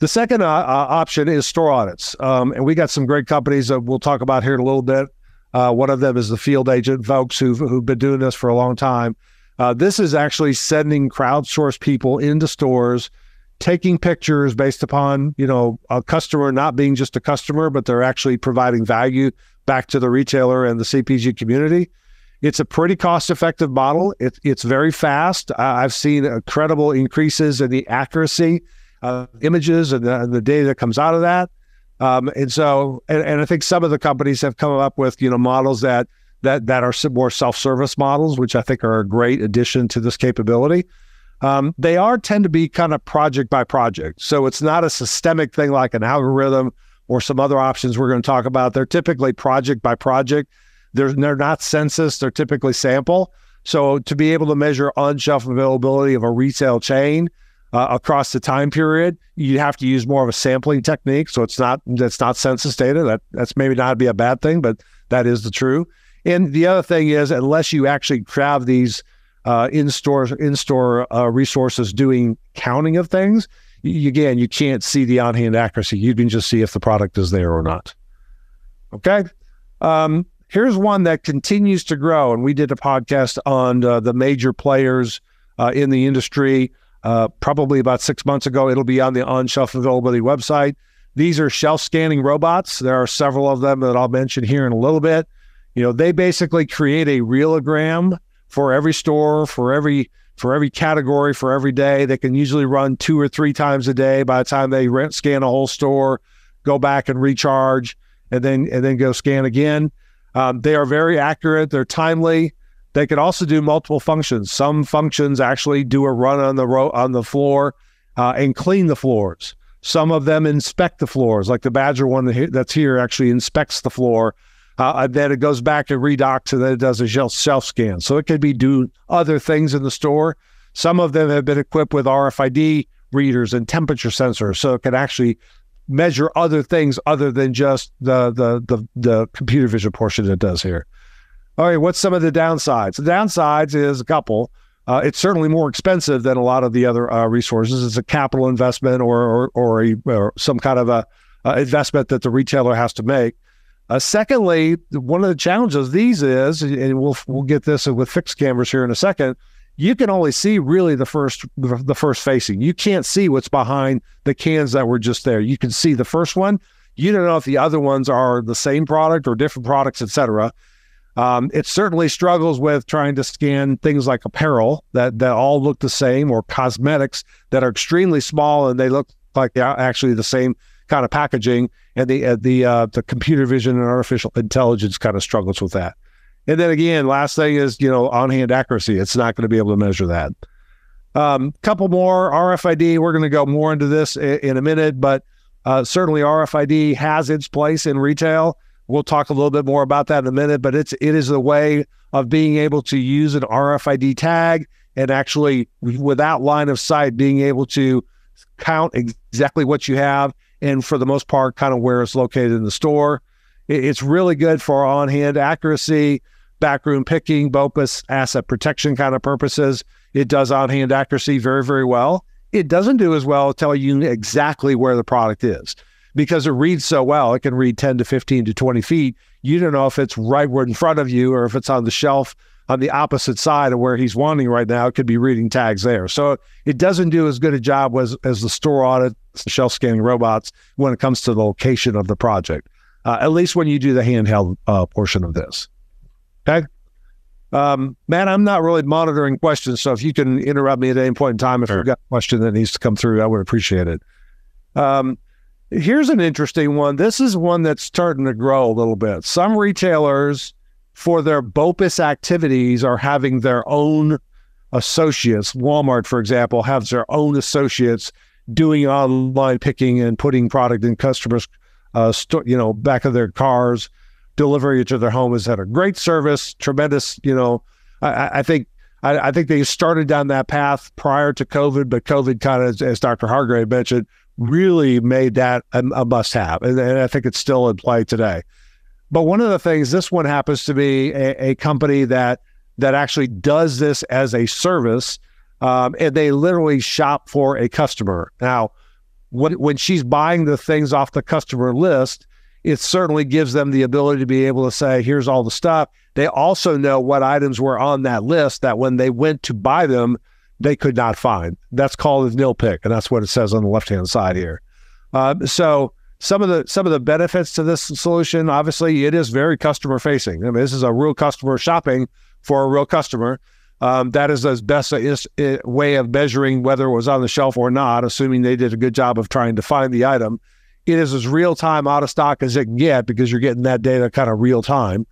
The 0.03 0.09
second 0.09 0.41
uh, 0.41 0.47
uh, 0.47 0.87
option 0.89 1.29
is 1.29 1.45
store 1.45 1.71
audits, 1.71 2.13
um, 2.19 2.51
and 2.51 2.65
we 2.65 2.75
got 2.75 2.89
some 2.89 3.05
great 3.05 3.25
companies 3.25 3.69
that 3.69 3.79
we'll 3.79 3.99
talk 3.99 4.19
about 4.19 4.43
here 4.43 4.53
in 4.53 4.59
a 4.59 4.63
little 4.65 4.81
bit. 4.81 5.07
Uh, 5.53 5.71
one 5.71 5.89
of 5.89 6.01
them 6.01 6.17
is 6.17 6.27
the 6.27 6.35
field 6.35 6.67
agent 6.67 7.05
folks 7.05 7.39
who've, 7.39 7.57
who've 7.57 7.85
been 7.85 7.99
doing 7.99 8.19
this 8.19 8.35
for 8.35 8.49
a 8.49 8.53
long 8.53 8.75
time. 8.75 9.15
Uh, 9.59 9.73
this 9.73 10.01
is 10.01 10.13
actually 10.13 10.51
sending 10.51 11.07
crowdsourced 11.09 11.79
people 11.79 12.17
into 12.17 12.49
stores, 12.49 13.11
taking 13.59 13.97
pictures 13.97 14.53
based 14.53 14.83
upon 14.83 15.35
you 15.37 15.47
know 15.47 15.79
a 15.89 16.03
customer 16.03 16.51
not 16.51 16.75
being 16.75 16.95
just 16.95 17.15
a 17.15 17.21
customer, 17.21 17.69
but 17.69 17.85
they're 17.85 18.03
actually 18.03 18.35
providing 18.35 18.83
value 18.83 19.31
back 19.67 19.87
to 19.87 20.01
the 20.01 20.09
retailer 20.09 20.65
and 20.65 20.81
the 20.81 20.83
CPG 20.83 21.37
community. 21.37 21.89
It's 22.41 22.59
a 22.59 22.65
pretty 22.65 22.97
cost-effective 22.97 23.71
model. 23.71 24.13
It, 24.19 24.37
it's 24.43 24.63
very 24.63 24.91
fast. 24.91 25.49
I've 25.57 25.93
seen 25.93 26.25
incredible 26.25 26.91
increases 26.91 27.61
in 27.61 27.71
the 27.71 27.87
accuracy 27.87 28.63
of 29.03 29.27
images 29.41 29.91
and 29.91 30.05
the, 30.05 30.25
the 30.25 30.41
data 30.41 30.67
that 30.67 30.75
comes 30.75 30.97
out 30.97 31.13
of 31.13 31.21
that. 31.21 31.49
Um, 31.99 32.29
and 32.35 32.51
so, 32.51 33.03
and, 33.07 33.21
and, 33.21 33.41
I 33.41 33.45
think 33.45 33.61
some 33.61 33.83
of 33.83 33.91
the 33.91 33.99
companies 33.99 34.41
have 34.41 34.57
come 34.57 34.71
up 34.71 34.97
with 34.97 35.21
you 35.21 35.29
know 35.29 35.37
models 35.37 35.81
that 35.81 36.07
that 36.41 36.65
that 36.65 36.83
are 36.83 36.93
more 37.11 37.29
self-service 37.29 37.97
models, 37.97 38.39
which 38.39 38.55
I 38.55 38.61
think 38.61 38.83
are 38.83 38.99
a 38.99 39.07
great 39.07 39.41
addition 39.41 39.87
to 39.89 39.99
this 39.99 40.17
capability. 40.17 40.85
Um, 41.41 41.75
they 41.77 41.97
are 41.97 42.17
tend 42.17 42.45
to 42.45 42.49
be 42.49 42.67
kind 42.67 42.93
of 42.93 43.03
project 43.05 43.49
by 43.49 43.63
project, 43.63 44.21
so 44.21 44.47
it's 44.47 44.61
not 44.61 44.83
a 44.83 44.89
systemic 44.89 45.53
thing 45.53 45.71
like 45.71 45.93
an 45.93 46.03
algorithm 46.03 46.73
or 47.07 47.21
some 47.21 47.39
other 47.39 47.59
options 47.59 47.97
we're 47.97 48.09
going 48.09 48.21
to 48.21 48.25
talk 48.25 48.45
about. 48.45 48.73
They're 48.73 48.85
typically 48.85 49.33
project 49.33 49.81
by 49.81 49.95
project. 49.95 50.51
They're 50.93 51.13
they're 51.13 51.35
not 51.35 51.61
census. 51.61 52.17
They're 52.17 52.31
typically 52.31 52.73
sample. 52.73 53.33
So 53.65 53.99
to 53.99 54.15
be 54.15 54.33
able 54.33 54.47
to 54.47 54.55
measure 54.55 54.91
on-shelf 54.97 55.47
availability 55.47 56.15
of 56.15 56.23
a 56.23 56.31
retail 56.31 56.79
chain 56.79 57.29
uh, 57.73 57.87
across 57.89 58.31
the 58.31 58.39
time 58.39 58.69
period, 58.69 59.17
you 59.35 59.59
have 59.59 59.75
to 59.77 59.87
use 59.87 60.07
more 60.07 60.23
of 60.23 60.29
a 60.29 60.33
sampling 60.33 60.81
technique. 60.81 61.27
So 61.27 61.41
it's 61.41 61.59
not 61.59 61.81
that's 61.85 62.19
not 62.19 62.37
census 62.37 62.75
data. 62.75 63.03
That 63.03 63.21
that's 63.31 63.57
maybe 63.57 63.75
not 63.75 63.97
be 63.97 64.05
a 64.05 64.13
bad 64.13 64.41
thing, 64.41 64.61
but 64.61 64.81
that 65.09 65.25
is 65.25 65.43
the 65.43 65.51
true. 65.51 65.87
And 66.25 66.53
the 66.53 66.67
other 66.67 66.83
thing 66.83 67.09
is, 67.09 67.31
unless 67.31 67.73
you 67.73 67.87
actually 67.87 68.23
have 68.35 68.65
these 68.65 69.03
uh, 69.45 69.69
in-store 69.73 70.27
in-store 70.39 71.13
uh, 71.13 71.27
resources 71.27 71.91
doing 71.91 72.37
counting 72.53 72.95
of 72.95 73.09
things, 73.09 73.47
you, 73.81 74.07
again, 74.07 74.37
you 74.37 74.47
can't 74.47 74.83
see 74.83 75.03
the 75.03 75.19
on-hand 75.19 75.55
accuracy. 75.55 75.97
You 75.97 76.15
can 76.15 76.29
just 76.29 76.47
see 76.47 76.61
if 76.61 76.71
the 76.71 76.79
product 76.79 77.17
is 77.17 77.31
there 77.31 77.51
or 77.53 77.61
not. 77.61 77.93
Okay. 78.93 79.25
Um, 79.81 80.25
here's 80.47 80.77
one 80.77 81.03
that 81.03 81.23
continues 81.23 81.83
to 81.85 81.97
grow, 81.97 82.31
and 82.31 82.43
we 82.43 82.53
did 82.53 82.71
a 82.71 82.75
podcast 82.75 83.37
on 83.45 83.83
uh, 83.83 83.99
the 83.99 84.13
major 84.13 84.53
players 84.53 85.19
uh, 85.57 85.71
in 85.73 85.89
the 85.89 86.05
industry. 86.05 86.71
Uh, 87.03 87.27
probably 87.39 87.79
about 87.79 88.01
six 88.01 88.25
months 88.25 88.45
ago, 88.45 88.69
it'll 88.69 88.83
be 88.83 89.01
on 89.01 89.13
the 89.13 89.25
on-shelf 89.25 89.75
availability 89.75 90.21
website. 90.21 90.75
These 91.15 91.39
are 91.39 91.49
shelf 91.49 91.81
scanning 91.81 92.21
robots. 92.21 92.79
There 92.79 92.95
are 92.95 93.07
several 93.07 93.49
of 93.49 93.61
them 93.61 93.81
that 93.81 93.95
I'll 93.95 94.07
mention 94.07 94.43
here 94.43 94.65
in 94.65 94.71
a 94.71 94.77
little 94.77 95.01
bit. 95.01 95.27
You 95.75 95.83
know, 95.83 95.91
they 95.91 96.11
basically 96.11 96.65
create 96.65 97.07
a 97.07 97.19
realogram 97.19 98.17
for 98.47 98.73
every 98.73 98.93
store, 98.93 99.45
for 99.45 99.73
every 99.73 100.09
for 100.37 100.53
every 100.55 100.69
category, 100.69 101.33
for 101.33 101.51
every 101.51 101.71
day. 101.71 102.05
They 102.05 102.17
can 102.17 102.33
usually 102.33 102.65
run 102.65 102.97
two 102.97 103.19
or 103.19 103.27
three 103.27 103.53
times 103.53 103.87
a 103.87 103.93
day. 103.93 104.23
By 104.23 104.39
the 104.39 104.49
time 104.49 104.69
they 104.69 104.87
rent, 104.87 105.13
scan 105.13 105.43
a 105.43 105.47
whole 105.47 105.67
store, 105.67 106.21
go 106.63 106.79
back 106.79 107.09
and 107.09 107.21
recharge, 107.21 107.97
and 108.31 108.43
then 108.43 108.67
and 108.71 108.83
then 108.83 108.97
go 108.97 109.11
scan 109.11 109.45
again. 109.45 109.91
Um, 110.35 110.61
they 110.61 110.75
are 110.75 110.85
very 110.85 111.19
accurate. 111.19 111.69
They're 111.69 111.85
timely. 111.85 112.53
They 112.93 113.07
can 113.07 113.19
also 113.19 113.45
do 113.45 113.61
multiple 113.61 113.99
functions. 113.99 114.51
Some 114.51 114.83
functions 114.83 115.39
actually 115.39 115.83
do 115.83 116.05
a 116.05 116.11
run 116.11 116.39
on 116.39 116.55
the 116.55 116.67
ro- 116.67 116.91
on 116.91 117.11
the 117.11 117.23
floor 117.23 117.75
uh, 118.17 118.33
and 118.35 118.55
clean 118.55 118.87
the 118.87 118.95
floors. 118.95 119.55
Some 119.81 120.11
of 120.11 120.25
them 120.25 120.45
inspect 120.45 120.99
the 120.99 121.07
floors, 121.07 121.49
like 121.49 121.61
the 121.61 121.71
Badger 121.71 122.07
one 122.07 122.25
that's 122.51 122.73
here 122.73 122.97
actually 122.97 123.31
inspects 123.31 123.81
the 123.81 123.89
floor 123.89 124.33
uh, 124.77 125.07
then 125.07 125.31
it 125.31 125.39
goes 125.39 125.61
back 125.61 125.89
and 125.89 126.01
redocks 126.01 126.53
and 126.53 126.61
then 126.61 126.73
it 126.73 126.79
does 126.79 126.99
a 126.99 127.07
shelf 127.07 127.63
scan. 127.63 127.99
So 127.99 128.17
it 128.17 128.25
could 128.25 128.41
be 128.41 128.53
doing 128.53 128.91
other 129.09 129.39
things 129.39 129.73
in 129.73 129.83
the 129.83 129.91
store. 129.91 130.37
Some 130.73 130.99
of 130.99 131.13
them 131.13 131.29
have 131.29 131.45
been 131.45 131.59
equipped 131.59 131.93
with 131.93 132.05
RFID 132.05 132.87
readers 133.11 133.53
and 133.53 133.67
temperature 133.67 134.09
sensors, 134.09 134.57
so 134.57 134.73
it 134.73 134.81
can 134.81 134.95
actually 134.95 135.37
measure 135.87 136.31
other 136.35 136.63
things 136.63 136.99
other 137.05 137.31
than 137.31 137.53
just 137.53 137.91
the 138.01 138.31
the 138.31 138.63
the, 138.65 138.87
the 138.95 139.27
computer 139.27 139.67
vision 139.67 139.91
portion 139.91 140.29
it 140.29 140.39
does 140.39 140.63
here. 140.63 140.87
All 141.55 141.67
right, 141.67 141.77
what's 141.77 141.99
some 141.99 142.13
of 142.13 142.23
the 142.23 142.31
downsides? 142.31 142.95
The 142.95 143.03
downsides 143.03 143.75
is 143.75 144.01
a 144.01 144.05
couple. 144.05 144.51
Uh, 144.87 145.01
it's 145.03 145.19
certainly 145.19 145.47
more 145.47 145.69
expensive 145.69 146.23
than 146.23 146.35
a 146.35 146.41
lot 146.41 146.63
of 146.63 146.73
the 146.73 146.85
other 146.85 147.11
uh, 147.11 147.27
resources. 147.27 147.85
It's 147.85 147.95
a 147.95 148.03
capital 148.03 148.47
investment 148.47 149.01
or 149.01 149.21
or, 149.21 149.51
or, 149.53 149.83
a, 149.83 149.95
or 150.05 150.33
some 150.35 150.59
kind 150.59 150.79
of 150.79 150.89
a 150.89 151.05
uh, 151.45 151.55
investment 151.57 152.07
that 152.09 152.23
the 152.23 152.31
retailer 152.31 152.73
has 152.73 152.91
to 152.93 153.03
make. 153.03 153.35
Uh, 153.89 153.99
secondly, 153.99 154.77
one 154.91 155.23
of 155.23 155.29
the 155.29 155.35
challenges 155.35 155.75
of 155.75 155.91
these 155.91 156.23
is, 156.23 156.63
and 156.63 156.99
we'll 156.99 157.17
we'll 157.27 157.43
get 157.43 157.63
this 157.63 157.85
with 157.85 158.09
fixed 158.09 158.39
cameras 158.39 158.71
here 158.71 158.83
in 158.83 158.89
a 158.89 158.95
second. 158.95 159.35
You 159.75 159.95
can 159.95 160.09
only 160.09 160.31
see 160.31 160.57
really 160.57 160.95
the 160.95 161.05
first 161.05 161.45
the 161.57 161.95
first 161.95 162.23
facing. 162.23 162.61
You 162.61 162.73
can't 162.73 163.05
see 163.05 163.29
what's 163.29 163.47
behind 163.47 164.01
the 164.23 164.33
cans 164.33 164.71
that 164.71 164.87
were 164.87 164.99
just 164.99 165.23
there. 165.23 165.39
You 165.39 165.59
can 165.59 165.69
see 165.69 165.93
the 165.93 166.05
first 166.05 166.35
one. 166.35 166.59
You 166.95 167.11
don't 167.11 167.25
know 167.25 167.37
if 167.37 167.45
the 167.45 167.57
other 167.57 167.79
ones 167.79 168.09
are 168.09 168.41
the 168.41 168.55
same 168.55 168.85
product 168.85 169.27
or 169.27 169.35
different 169.35 169.65
products, 169.67 170.01
etc. 170.01 170.51
Um, 171.15 171.51
it 171.53 171.67
certainly 171.67 172.09
struggles 172.09 172.59
with 172.59 172.87
trying 172.87 173.15
to 173.15 173.23
scan 173.23 173.77
things 173.77 174.07
like 174.07 174.25
apparel 174.25 174.83
that 174.93 175.19
that 175.19 175.31
all 175.31 175.61
look 175.61 175.79
the 175.79 175.89
same 175.89 176.31
or 176.31 176.41
cosmetics 176.43 177.23
that 177.51 177.63
are 177.63 177.69
extremely 177.69 178.19
small 178.19 178.67
and 178.67 178.79
they 178.79 178.89
look 178.89 179.09
like 179.35 179.53
they're 179.53 179.79
actually 179.79 180.15
the 180.15 180.23
same 180.23 180.55
kind 180.87 181.05
of 181.05 181.11
packaging, 181.11 181.69
and 181.95 182.09
the 182.09 182.25
uh, 182.25 182.37
the 182.39 182.65
uh, 182.65 182.85
the 182.87 183.03
computer 183.03 183.45
vision 183.45 183.77
and 183.77 183.85
artificial 183.85 184.31
intelligence 184.35 184.97
kind 184.97 185.15
of 185.15 185.23
struggles 185.23 185.61
with 185.61 185.73
that. 185.73 185.95
And 186.45 186.59
then 186.59 186.69
again, 186.69 187.07
last 187.07 187.35
thing 187.35 187.55
is 187.55 187.79
you 187.79 187.89
know 187.89 188.09
on 188.09 188.29
hand 188.29 188.51
accuracy. 188.51 188.97
It's 188.97 189.15
not 189.15 189.35
going 189.35 189.43
to 189.43 189.49
be 189.49 189.57
able 189.57 189.71
to 189.71 189.77
measure 189.77 190.07
that. 190.07 190.31
Um, 191.15 191.53
couple 191.61 191.87
more 191.89 192.31
RFID. 192.31 192.97
We're 192.99 193.11
going 193.11 193.23
to 193.23 193.29
go 193.29 193.45
more 193.45 193.71
into 193.71 193.85
this 193.87 194.17
in, 194.17 194.39
in 194.39 194.57
a 194.57 194.61
minute, 194.61 194.99
but 194.99 195.23
uh, 195.65 195.83
certainly 195.83 196.21
RFID 196.21 196.95
has 196.95 197.29
its 197.29 197.47
place 197.47 197.85
in 197.85 197.99
retail. 197.99 198.57
We'll 198.87 199.03
talk 199.03 199.29
a 199.29 199.33
little 199.33 199.51
bit 199.51 199.65
more 199.65 199.81
about 199.81 200.07
that 200.07 200.19
in 200.19 200.27
a 200.27 200.31
minute, 200.31 200.61
but 200.61 200.75
it's 200.75 200.93
it 200.93 201.15
is 201.15 201.29
a 201.29 201.39
way 201.39 201.85
of 202.11 202.29
being 202.29 202.57
able 202.57 202.81
to 202.83 202.97
use 202.97 203.35
an 203.35 203.43
RFID 203.43 204.17
tag 204.17 204.67
and 204.95 205.09
actually, 205.09 205.67
without 205.81 206.41
line 206.41 206.69
of 206.69 206.79
sight, 206.79 207.17
being 207.17 207.41
able 207.41 207.65
to 207.65 208.03
count 208.57 208.93
exactly 208.93 209.65
what 209.65 209.87
you 209.87 209.95
have 209.95 210.33
and 210.61 210.85
for 210.85 210.97
the 210.97 211.05
most 211.05 211.27
part, 211.27 211.55
kind 211.55 211.73
of 211.73 211.81
where 211.81 212.01
it's 212.01 212.15
located 212.15 212.51
in 212.51 212.63
the 212.63 212.71
store. 212.71 213.21
It's 213.67 214.03
really 214.03 214.35
good 214.35 214.61
for 214.61 214.85
on 214.85 215.07
hand 215.07 215.37
accuracy, 215.37 216.21
backroom 216.59 217.05
picking, 217.05 217.51
BOPUS, 217.51 218.03
asset 218.09 218.47
protection 218.47 218.95
kind 218.95 219.15
of 219.15 219.21
purposes. 219.21 219.83
It 220.13 220.27
does 220.27 220.51
on 220.51 220.69
hand 220.69 220.91
accuracy 220.91 221.39
very, 221.39 221.63
very 221.63 221.85
well. 221.85 222.25
It 222.51 222.67
doesn't 222.67 222.97
do 222.97 223.15
as 223.15 223.25
well 223.25 223.53
telling 223.53 223.81
you 223.81 224.01
exactly 224.03 224.75
where 224.75 224.95
the 224.95 225.03
product 225.03 225.43
is 225.43 225.75
because 226.15 226.47
it 226.47 226.51
reads 226.51 226.85
so 226.85 227.03
well. 227.03 227.33
It 227.33 227.41
can 227.41 227.55
read 227.55 227.77
10 227.77 227.97
to 227.99 228.05
15 228.05 228.45
to 228.45 228.53
20 228.53 228.81
feet. 228.81 229.15
You 229.41 229.59
don't 229.59 229.73
know 229.73 229.87
if 229.87 229.99
it's 229.99 230.17
right 230.17 230.49
in 230.49 230.73
front 230.73 230.99
of 230.99 231.09
you 231.09 231.33
or 231.33 231.45
if 231.45 231.55
it's 231.55 231.69
on 231.69 231.83
the 231.83 231.91
shelf 231.91 232.35
on 232.69 232.79
the 232.79 232.89
opposite 232.89 233.37
side 233.37 233.73
of 233.73 233.79
where 233.79 233.97
he's 233.97 234.15
wanting 234.15 234.47
right 234.47 234.67
now. 234.67 234.87
It 234.87 234.95
could 234.95 235.05
be 235.05 235.17
reading 235.17 235.49
tags 235.49 235.83
there. 235.83 236.07
So 236.07 236.37
it 236.65 236.77
doesn't 236.77 237.09
do 237.09 237.27
as 237.27 237.39
good 237.39 237.53
a 237.53 237.59
job 237.59 237.97
as, 237.97 238.15
as 238.23 238.41
the 238.41 238.49
store 238.49 238.83
audit 238.83 239.15
the 239.43 239.49
shelf 239.49 239.73
scanning 239.73 240.01
robots 240.01 240.51
when 240.75 240.93
it 240.93 240.99
comes 240.99 241.21
to 241.21 241.33
the 241.33 241.43
location 241.43 241.95
of 241.95 242.07
the 242.07 242.15
project, 242.15 242.67
uh, 243.05 243.17
at 243.19 243.31
least 243.31 243.55
when 243.55 243.67
you 243.67 243.79
do 243.79 243.93
the 243.93 244.01
handheld 244.01 244.57
uh, 244.67 244.85
portion 244.85 245.23
of 245.23 245.33
this. 245.33 245.67
Okay. 246.47 246.65
Um, 247.51 247.95
man, 248.07 248.29
I'm 248.29 248.43
not 248.43 248.63
really 248.63 248.83
monitoring 248.83 249.37
questions. 249.37 249.81
So 249.81 249.91
if 249.91 250.01
you 250.01 250.13
can 250.13 250.39
interrupt 250.39 250.81
me 250.81 250.89
at 250.89 250.97
any 250.97 251.13
point 251.13 251.33
in 251.33 251.37
time, 251.37 251.63
if 251.63 251.69
sure. 251.69 251.77
you've 251.77 251.85
got 251.85 251.99
a 251.99 252.09
question 252.09 252.41
that 252.41 252.51
needs 252.51 252.71
to 252.71 252.79
come 252.79 252.95
through, 252.95 253.21
I 253.21 253.25
would 253.25 253.41
appreciate 253.41 253.87
it. 253.87 254.01
Um, 254.75 255.17
here's 255.73 256.09
an 256.09 256.19
interesting 256.19 256.75
one. 256.75 256.97
This 256.97 257.19
is 257.19 257.35
one 257.35 257.63
that's 257.63 257.83
starting 257.83 258.25
to 258.25 258.33
grow 258.33 258.69
a 258.69 258.73
little 258.73 258.95
bit. 258.95 259.23
Some 259.25 259.57
retailers, 259.57 260.53
for 260.93 261.21
their 261.21 261.41
BOPUS 261.41 261.99
activities, 261.99 262.83
are 262.83 262.97
having 262.97 263.39
their 263.39 263.67
own 263.67 264.19
associates. 264.71 265.53
Walmart, 265.53 266.05
for 266.05 266.19
example, 266.19 266.63
has 266.63 266.89
their 266.89 267.09
own 267.11 267.35
associates 267.37 268.11
doing 268.53 268.85
online 268.85 269.59
picking 269.59 270.01
and 270.01 270.19
putting 270.19 270.49
product 270.49 270.83
in 270.83 270.95
customers' 270.95 271.47
uh, 271.93 272.11
you 272.45 272.57
know 272.57 272.73
back 272.73 273.05
of 273.05 273.13
their 273.13 273.29
cars, 273.29 273.89
delivering 274.35 274.81
it 274.81 274.87
to 274.89 274.97
their 274.97 275.11
home. 275.11 275.33
Has 275.33 275.45
had 275.45 275.59
a 275.59 275.65
great 275.65 275.97
service, 275.97 276.53
tremendous. 276.55 277.19
You 277.23 277.35
know, 277.35 277.63
I, 278.01 278.39
I 278.39 278.43
think 278.43 278.67
I, 279.03 279.27
I, 279.27 279.31
think 279.31 279.47
they 279.47 279.63
started 279.63 280.07
down 280.07 280.27
that 280.27 280.47
path 280.47 280.91
prior 280.95 281.33
to 281.33 281.45
COVID, 281.45 281.89
but 281.89 282.05
COVID 282.05 282.39
kind 282.41 282.63
of, 282.63 282.81
as 282.81 282.99
Dr. 282.99 283.27
Hardgrave 283.27 283.69
mentioned, 283.69 284.07
really 284.37 284.99
made 284.99 285.35
that 285.35 285.63
a, 285.73 285.83
a 285.95 286.05
must 286.05 286.33
have. 286.33 286.61
And, 286.61 286.79
and, 286.79 286.99
I 286.99 287.07
think 287.07 287.25
it's 287.25 287.39
still 287.39 287.69
in 287.69 287.75
play 287.75 288.03
today. 288.03 288.41
But 289.11 289.23
one 289.23 289.41
of 289.41 289.49
the 289.49 289.59
things, 289.59 289.91
this 289.91 290.11
one 290.11 290.25
happens 290.25 290.65
to 290.65 290.73
be 290.73 291.11
a, 291.11 291.51
a 291.51 291.55
company 291.55 292.03
that 292.05 292.41
that 292.79 292.95
actually 292.95 293.27
does 293.27 293.77
this 293.77 294.01
as 294.03 294.33
a 294.33 294.47
service, 294.47 295.19
um, 295.61 295.95
and 295.99 296.15
they 296.15 296.31
literally 296.31 296.79
shop 296.79 297.29
for 297.29 297.55
a 297.55 297.69
customer. 297.69 298.31
Now, 298.41 298.71
when 299.29 299.53
when 299.53 299.77
she's 299.77 300.03
buying 300.03 300.45
the 300.45 300.57
things 300.57 300.93
off 300.93 301.11
the 301.11 301.21
customer 301.21 301.75
list, 301.75 302.25
it 302.63 302.79
certainly 302.79 303.25
gives 303.25 303.53
them 303.53 303.69
the 303.69 303.83
ability 303.83 304.19
to 304.21 304.25
be 304.25 304.45
able 304.45 304.65
to 304.65 304.71
say, 304.71 305.03
"Here's 305.03 305.27
all 305.27 305.43
the 305.43 305.51
stuff." 305.51 305.89
They 306.15 306.27
also 306.27 306.77
know 306.77 306.99
what 306.99 307.21
items 307.21 307.61
were 307.61 307.77
on 307.77 308.03
that 308.03 308.23
list 308.23 308.63
that 308.63 308.77
when 308.77 308.97
they 308.97 309.09
went 309.09 309.43
to 309.43 309.53
buy 309.53 309.85
them, 309.85 310.17
they 310.59 310.75
could 310.75 310.95
not 310.95 311.17
find. 311.17 311.57
That's 311.71 311.95
called 311.95 312.31
a 312.31 312.35
nil 312.35 312.55
pick, 312.55 312.81
and 312.83 312.91
that's 312.91 313.11
what 313.11 313.23
it 313.23 313.27
says 313.27 313.53
on 313.53 313.63
the 313.63 313.69
left 313.69 313.89
hand 313.89 314.09
side 314.09 314.35
here. 314.35 314.61
Uh, 315.13 315.35
so 315.45 315.93
some 316.19 316.41
of 316.41 316.49
the 316.49 316.63
some 316.67 316.85
of 316.85 316.91
the 316.91 316.99
benefits 316.99 317.53
to 317.55 317.63
this 317.63 317.81
solution, 317.81 318.49
obviously, 318.49 319.05
it 319.05 319.13
is 319.13 319.29
very 319.29 319.57
customer 319.57 319.99
facing. 319.99 320.43
I 320.43 320.51
mean, 320.51 320.61
this 320.61 320.73
is 320.73 320.83
a 320.83 320.93
real 320.93 321.13
customer 321.13 321.57
shopping 321.57 322.07
for 322.41 322.63
a 322.63 322.67
real 322.67 322.85
customer. 322.85 323.39
Um, 323.81 324.11
that 324.11 324.31
is 324.31 324.43
the 324.43 324.61
best 324.63 324.93
is, 324.93 325.27
way 325.65 325.95
of 325.95 326.09
measuring 326.09 326.63
whether 326.63 326.85
it 326.85 326.93
was 326.93 327.09
on 327.09 327.21
the 327.21 327.27
shelf 327.27 327.57
or 327.57 327.69
not, 327.69 328.05
assuming 328.05 328.41
they 328.41 328.55
did 328.55 328.71
a 328.71 328.77
good 328.77 328.95
job 328.95 329.19
of 329.19 329.27
trying 329.27 329.57
to 329.57 329.61
find 329.61 329.93
the 329.93 330.05
item. 330.05 330.39
It 330.85 330.97
is 330.99 331.13
as 331.13 331.27
real 331.27 331.55
time 331.55 331.87
out 331.87 332.03
of 332.03 332.09
stock 332.09 332.41
as 332.43 332.55
it 332.55 332.65
can 332.65 332.77
get 332.77 333.05
because 333.05 333.29
you're 333.29 333.41
getting 333.41 333.63
that 333.63 333.81
data 333.81 334.09
kind 334.09 334.29
of 334.29 334.39
real 334.39 334.61
time. 334.61 335.05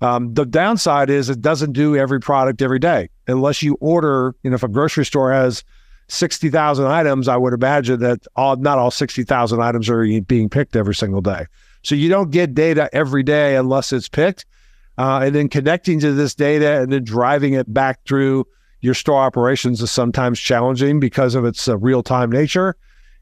Um, 0.00 0.34
the 0.34 0.46
downside 0.46 1.10
is 1.10 1.28
it 1.28 1.40
doesn't 1.40 1.72
do 1.72 1.96
every 1.96 2.20
product 2.20 2.62
every 2.62 2.78
day 2.78 3.08
unless 3.26 3.62
you 3.62 3.76
order. 3.80 4.34
You 4.42 4.50
know, 4.50 4.54
if 4.54 4.62
a 4.62 4.68
grocery 4.68 5.04
store 5.04 5.32
has 5.32 5.64
sixty 6.08 6.50
thousand 6.50 6.86
items, 6.86 7.28
I 7.28 7.36
would 7.36 7.52
imagine 7.52 8.00
that 8.00 8.26
all 8.36 8.56
not 8.56 8.78
all 8.78 8.90
sixty 8.90 9.24
thousand 9.24 9.60
items 9.60 9.90
are 9.90 10.04
being 10.22 10.48
picked 10.48 10.76
every 10.76 10.94
single 10.94 11.20
day. 11.20 11.46
So 11.82 11.94
you 11.94 12.08
don't 12.08 12.30
get 12.30 12.54
data 12.54 12.88
every 12.92 13.22
day 13.22 13.56
unless 13.56 13.92
it's 13.92 14.08
picked, 14.08 14.46
uh, 14.98 15.20
and 15.24 15.34
then 15.34 15.48
connecting 15.48 16.00
to 16.00 16.12
this 16.12 16.34
data 16.34 16.80
and 16.80 16.92
then 16.92 17.04
driving 17.04 17.54
it 17.54 17.72
back 17.72 18.00
through 18.04 18.46
your 18.80 18.94
store 18.94 19.20
operations 19.20 19.82
is 19.82 19.90
sometimes 19.90 20.38
challenging 20.38 21.00
because 21.00 21.34
of 21.34 21.44
its 21.44 21.66
uh, 21.68 21.76
real 21.78 22.02
time 22.02 22.30
nature. 22.30 22.76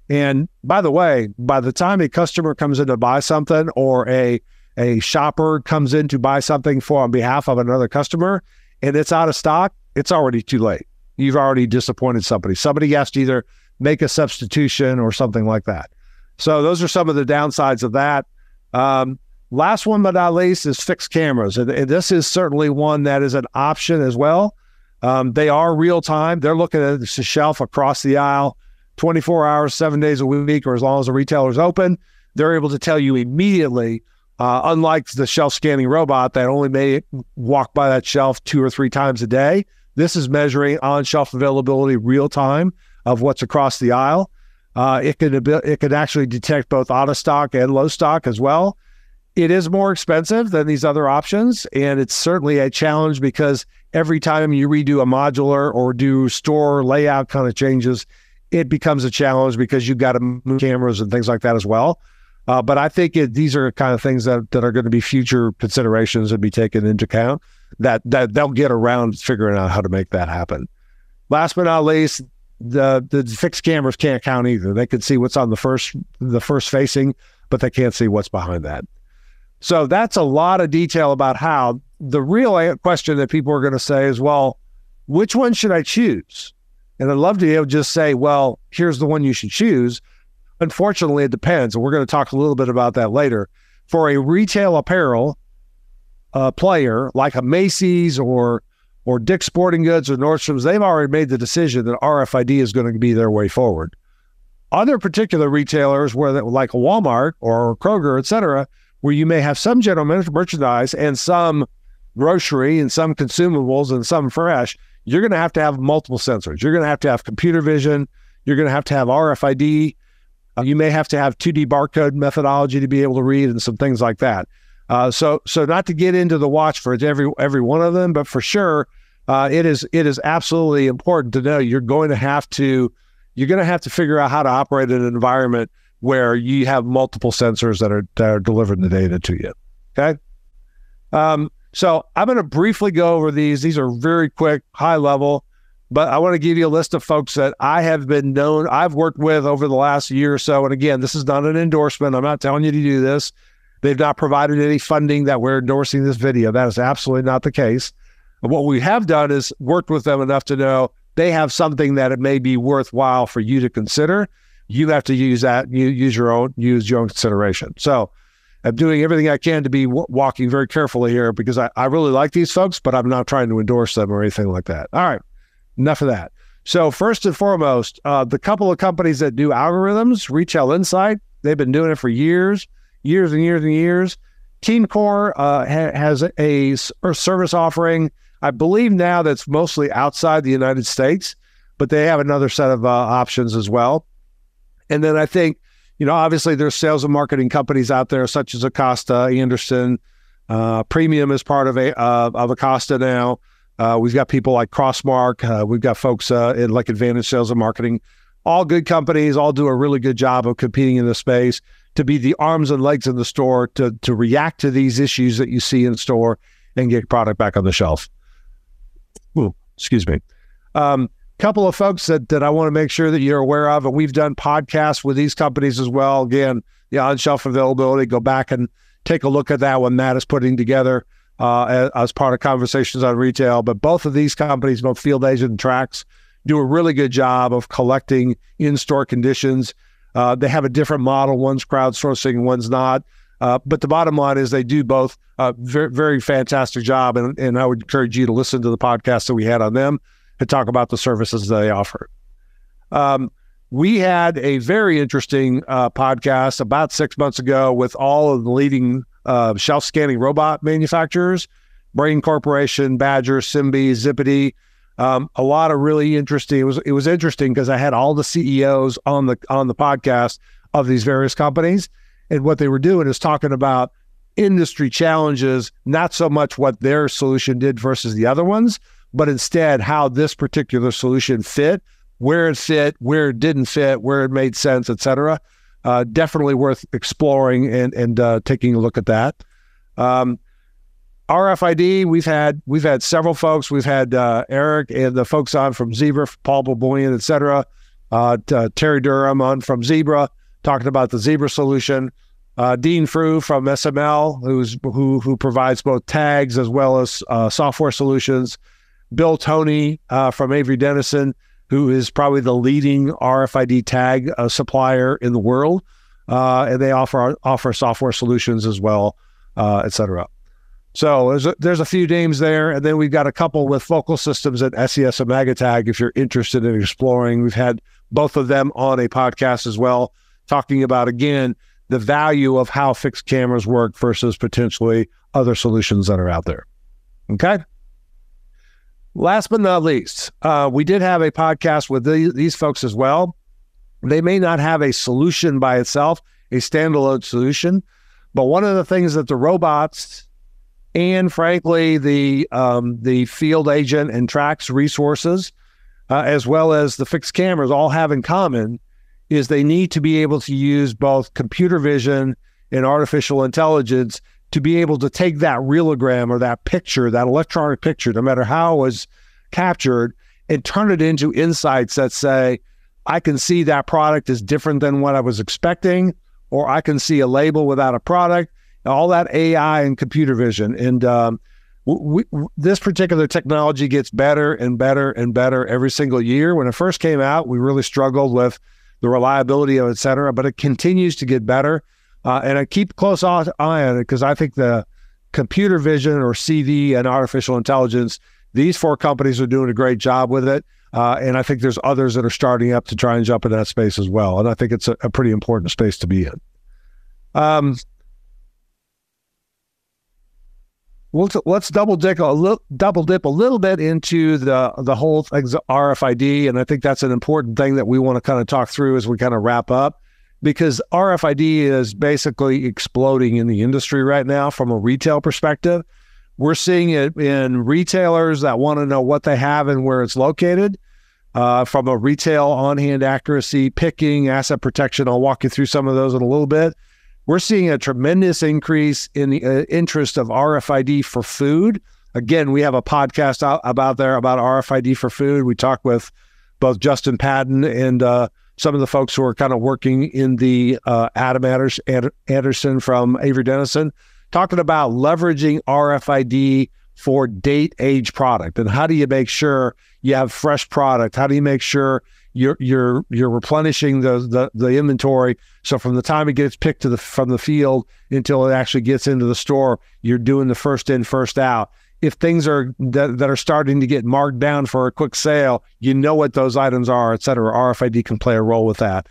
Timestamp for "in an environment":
134.91-135.71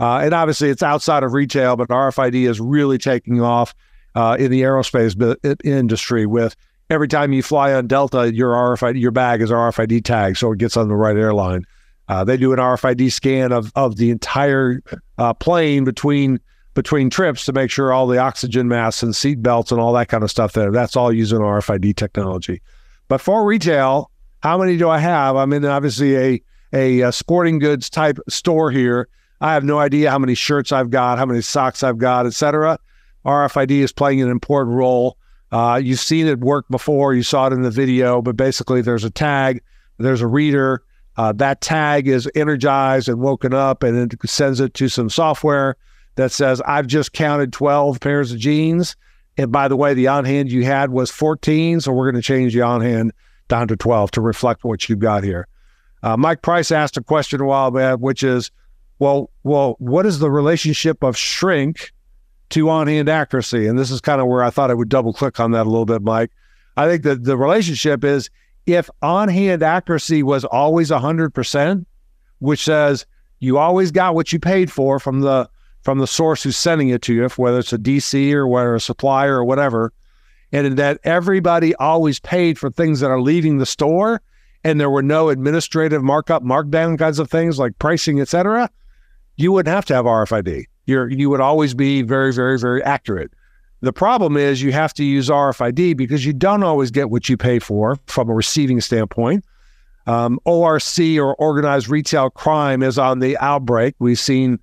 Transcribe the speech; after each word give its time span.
Uh, 0.00 0.18
and 0.18 0.32
obviously, 0.32 0.70
it's 0.70 0.82
outside 0.82 1.22
of 1.22 1.32
retail, 1.32 1.76
but 1.76 1.88
RFID 1.88 2.48
is 2.48 2.60
really 2.60 2.98
taking 2.98 3.40
off 3.40 3.74
uh, 4.14 4.36
in 4.38 4.50
the 4.50 4.62
aerospace 4.62 5.56
industry. 5.64 6.26
With 6.26 6.54
every 6.88 7.08
time 7.08 7.32
you 7.32 7.42
fly 7.42 7.72
on 7.72 7.86
Delta, 7.88 8.32
your 8.32 8.52
RFID, 8.52 9.00
your 9.00 9.10
bag 9.10 9.42
is 9.42 9.50
RFID 9.50 10.04
tag, 10.04 10.36
so 10.36 10.52
it 10.52 10.58
gets 10.58 10.76
on 10.76 10.88
the 10.88 10.94
right 10.94 11.16
airline. 11.16 11.64
Uh, 12.08 12.24
they 12.24 12.36
do 12.36 12.52
an 12.52 12.58
RFID 12.58 13.12
scan 13.12 13.52
of 13.52 13.72
of 13.74 13.96
the 13.96 14.10
entire 14.10 14.80
uh, 15.18 15.34
plane 15.34 15.84
between 15.84 16.40
between 16.78 17.10
trips 17.10 17.44
to 17.44 17.52
make 17.52 17.72
sure 17.72 17.92
all 17.92 18.06
the 18.06 18.18
oxygen 18.18 18.68
masks 18.68 19.02
and 19.02 19.16
seat 19.16 19.42
belts 19.42 19.72
and 19.72 19.80
all 19.80 19.92
that 19.92 20.06
kind 20.06 20.22
of 20.22 20.30
stuff 20.30 20.52
there. 20.52 20.70
That's 20.70 20.94
all 20.94 21.12
using 21.12 21.40
RFID 21.40 21.96
technology. 21.96 22.62
But 23.08 23.20
for 23.20 23.44
retail, 23.44 24.12
how 24.44 24.56
many 24.58 24.76
do 24.76 24.88
I 24.88 24.98
have? 24.98 25.34
I'm 25.34 25.52
in 25.52 25.64
obviously 25.64 26.16
a, 26.16 26.42
a, 26.72 27.00
a 27.00 27.10
sporting 27.10 27.58
goods 27.58 27.90
type 27.90 28.20
store 28.28 28.70
here. 28.70 29.08
I 29.40 29.54
have 29.54 29.64
no 29.64 29.80
idea 29.80 30.08
how 30.08 30.20
many 30.20 30.36
shirts 30.36 30.70
I've 30.70 30.90
got, 30.90 31.18
how 31.18 31.26
many 31.26 31.40
socks 31.40 31.82
I've 31.82 31.98
got, 31.98 32.26
etc. 32.26 32.78
RFID 33.26 33.72
is 33.72 33.90
playing 33.90 34.22
an 34.22 34.30
important 34.30 34.76
role. 34.76 35.16
Uh, 35.50 35.80
you've 35.82 35.98
seen 35.98 36.28
it 36.28 36.38
work 36.38 36.64
before. 36.70 37.12
You 37.12 37.24
saw 37.24 37.48
it 37.48 37.52
in 37.52 37.62
the 37.62 37.72
video, 37.72 38.22
but 38.22 38.36
basically, 38.36 38.82
there's 38.82 39.02
a 39.02 39.10
tag, 39.10 39.60
there's 39.98 40.22
a 40.22 40.28
reader. 40.28 40.84
Uh, 41.16 41.32
that 41.32 41.60
tag 41.60 42.06
is 42.06 42.30
energized 42.36 43.08
and 43.08 43.18
woken 43.18 43.52
up, 43.52 43.82
and 43.82 44.12
it 44.12 44.30
sends 44.30 44.60
it 44.60 44.74
to 44.74 44.88
some 44.88 45.10
software 45.10 45.76
that 46.18 46.32
says, 46.32 46.60
"I've 46.66 46.86
just 46.86 47.12
counted 47.12 47.52
12 47.52 48.00
pairs 48.00 48.32
of 48.32 48.38
jeans." 48.38 48.96
And 49.38 49.52
by 49.52 49.68
the 49.68 49.76
way, 49.76 49.94
the 49.94 50.08
on 50.08 50.24
hand 50.24 50.50
you 50.50 50.64
had 50.64 50.90
was 50.90 51.12
14, 51.12 51.80
so 51.80 51.92
we're 51.92 52.10
going 52.10 52.20
to 52.20 52.26
change 52.26 52.54
the 52.54 52.62
on 52.62 52.80
hand 52.80 53.12
down 53.46 53.68
to 53.68 53.76
12 53.76 54.10
to 54.10 54.20
reflect 54.20 54.64
what 54.64 54.88
you've 54.88 54.98
got 54.98 55.22
here. 55.22 55.46
Uh, 56.02 56.16
Mike 56.16 56.42
Price 56.42 56.72
asked 56.72 56.96
a 56.96 57.02
question 57.02 57.40
a 57.40 57.44
while 57.44 57.70
back, 57.70 57.98
which 58.00 58.24
is, 58.24 58.50
well, 58.98 59.30
well, 59.44 59.76
what 59.78 60.06
is 60.06 60.18
the 60.18 60.30
relationship 60.30 61.04
of 61.04 61.16
shrink 61.16 61.92
to 62.50 62.68
on 62.68 62.88
hand 62.88 63.08
accuracy? 63.08 63.68
And 63.68 63.78
this 63.78 63.92
is 63.92 64.00
kind 64.00 64.20
of 64.20 64.26
where 64.26 64.42
I 64.42 64.50
thought 64.50 64.72
I 64.72 64.74
would 64.74 64.88
double 64.88 65.12
click 65.12 65.38
on 65.38 65.52
that 65.52 65.66
a 65.66 65.70
little 65.70 65.86
bit, 65.86 66.02
Mike. 66.02 66.32
I 66.76 66.86
think 66.86 67.04
that 67.04 67.24
the 67.24 67.36
relationship 67.36 68.04
is 68.04 68.30
if 68.66 68.90
on 69.02 69.28
hand 69.28 69.62
accuracy 69.62 70.24
was 70.24 70.44
always 70.44 70.90
100%, 70.90 71.86
which 72.40 72.64
says 72.64 73.06
you 73.38 73.56
always 73.58 73.92
got 73.92 74.16
what 74.16 74.32
you 74.32 74.40
paid 74.40 74.70
for 74.70 74.98
from 74.98 75.20
the 75.20 75.48
from 75.88 76.00
the 76.00 76.06
source 76.06 76.42
who's 76.42 76.58
sending 76.58 76.90
it 76.90 77.00
to 77.00 77.14
you, 77.14 77.26
whether 77.36 77.60
it's 77.60 77.72
a 77.72 77.78
DC 77.78 78.30
or 78.34 78.46
whether 78.46 78.74
a 78.74 78.80
supplier 78.80 79.38
or 79.38 79.44
whatever, 79.46 79.90
and 80.52 80.76
that 80.76 81.00
everybody 81.02 81.74
always 81.76 82.20
paid 82.20 82.58
for 82.58 82.68
things 82.68 83.00
that 83.00 83.10
are 83.10 83.22
leaving 83.22 83.56
the 83.56 83.64
store 83.64 84.20
and 84.64 84.78
there 84.78 84.90
were 84.90 85.02
no 85.02 85.30
administrative 85.30 86.02
markup, 86.02 86.42
markdown 86.42 86.98
kinds 86.98 87.18
of 87.18 87.30
things 87.30 87.58
like 87.58 87.78
pricing, 87.78 88.20
et 88.20 88.28
cetera, 88.28 88.68
you 89.36 89.50
wouldn't 89.50 89.74
have 89.74 89.86
to 89.86 89.94
have 89.94 90.04
RFID. 90.04 90.64
You're, 90.84 91.08
you 91.08 91.30
would 91.30 91.40
always 91.40 91.72
be 91.72 92.02
very, 92.02 92.34
very, 92.34 92.58
very 92.58 92.82
accurate. 92.82 93.32
The 93.80 93.94
problem 93.94 94.36
is 94.36 94.60
you 94.60 94.72
have 94.72 94.92
to 94.92 95.04
use 95.04 95.30
RFID 95.30 95.96
because 95.96 96.22
you 96.26 96.34
don't 96.34 96.64
always 96.64 96.90
get 96.90 97.08
what 97.08 97.30
you 97.30 97.38
pay 97.38 97.60
for 97.60 97.96
from 98.04 98.28
a 98.28 98.34
receiving 98.34 98.82
standpoint. 98.82 99.42
Um, 100.06 100.38
ORC 100.44 100.98
or 101.18 101.34
organized 101.36 101.88
retail 101.88 102.28
crime 102.28 102.82
is 102.82 102.98
on 102.98 103.20
the 103.20 103.38
outbreak. 103.38 103.94
We've 103.98 104.18
seen 104.18 104.58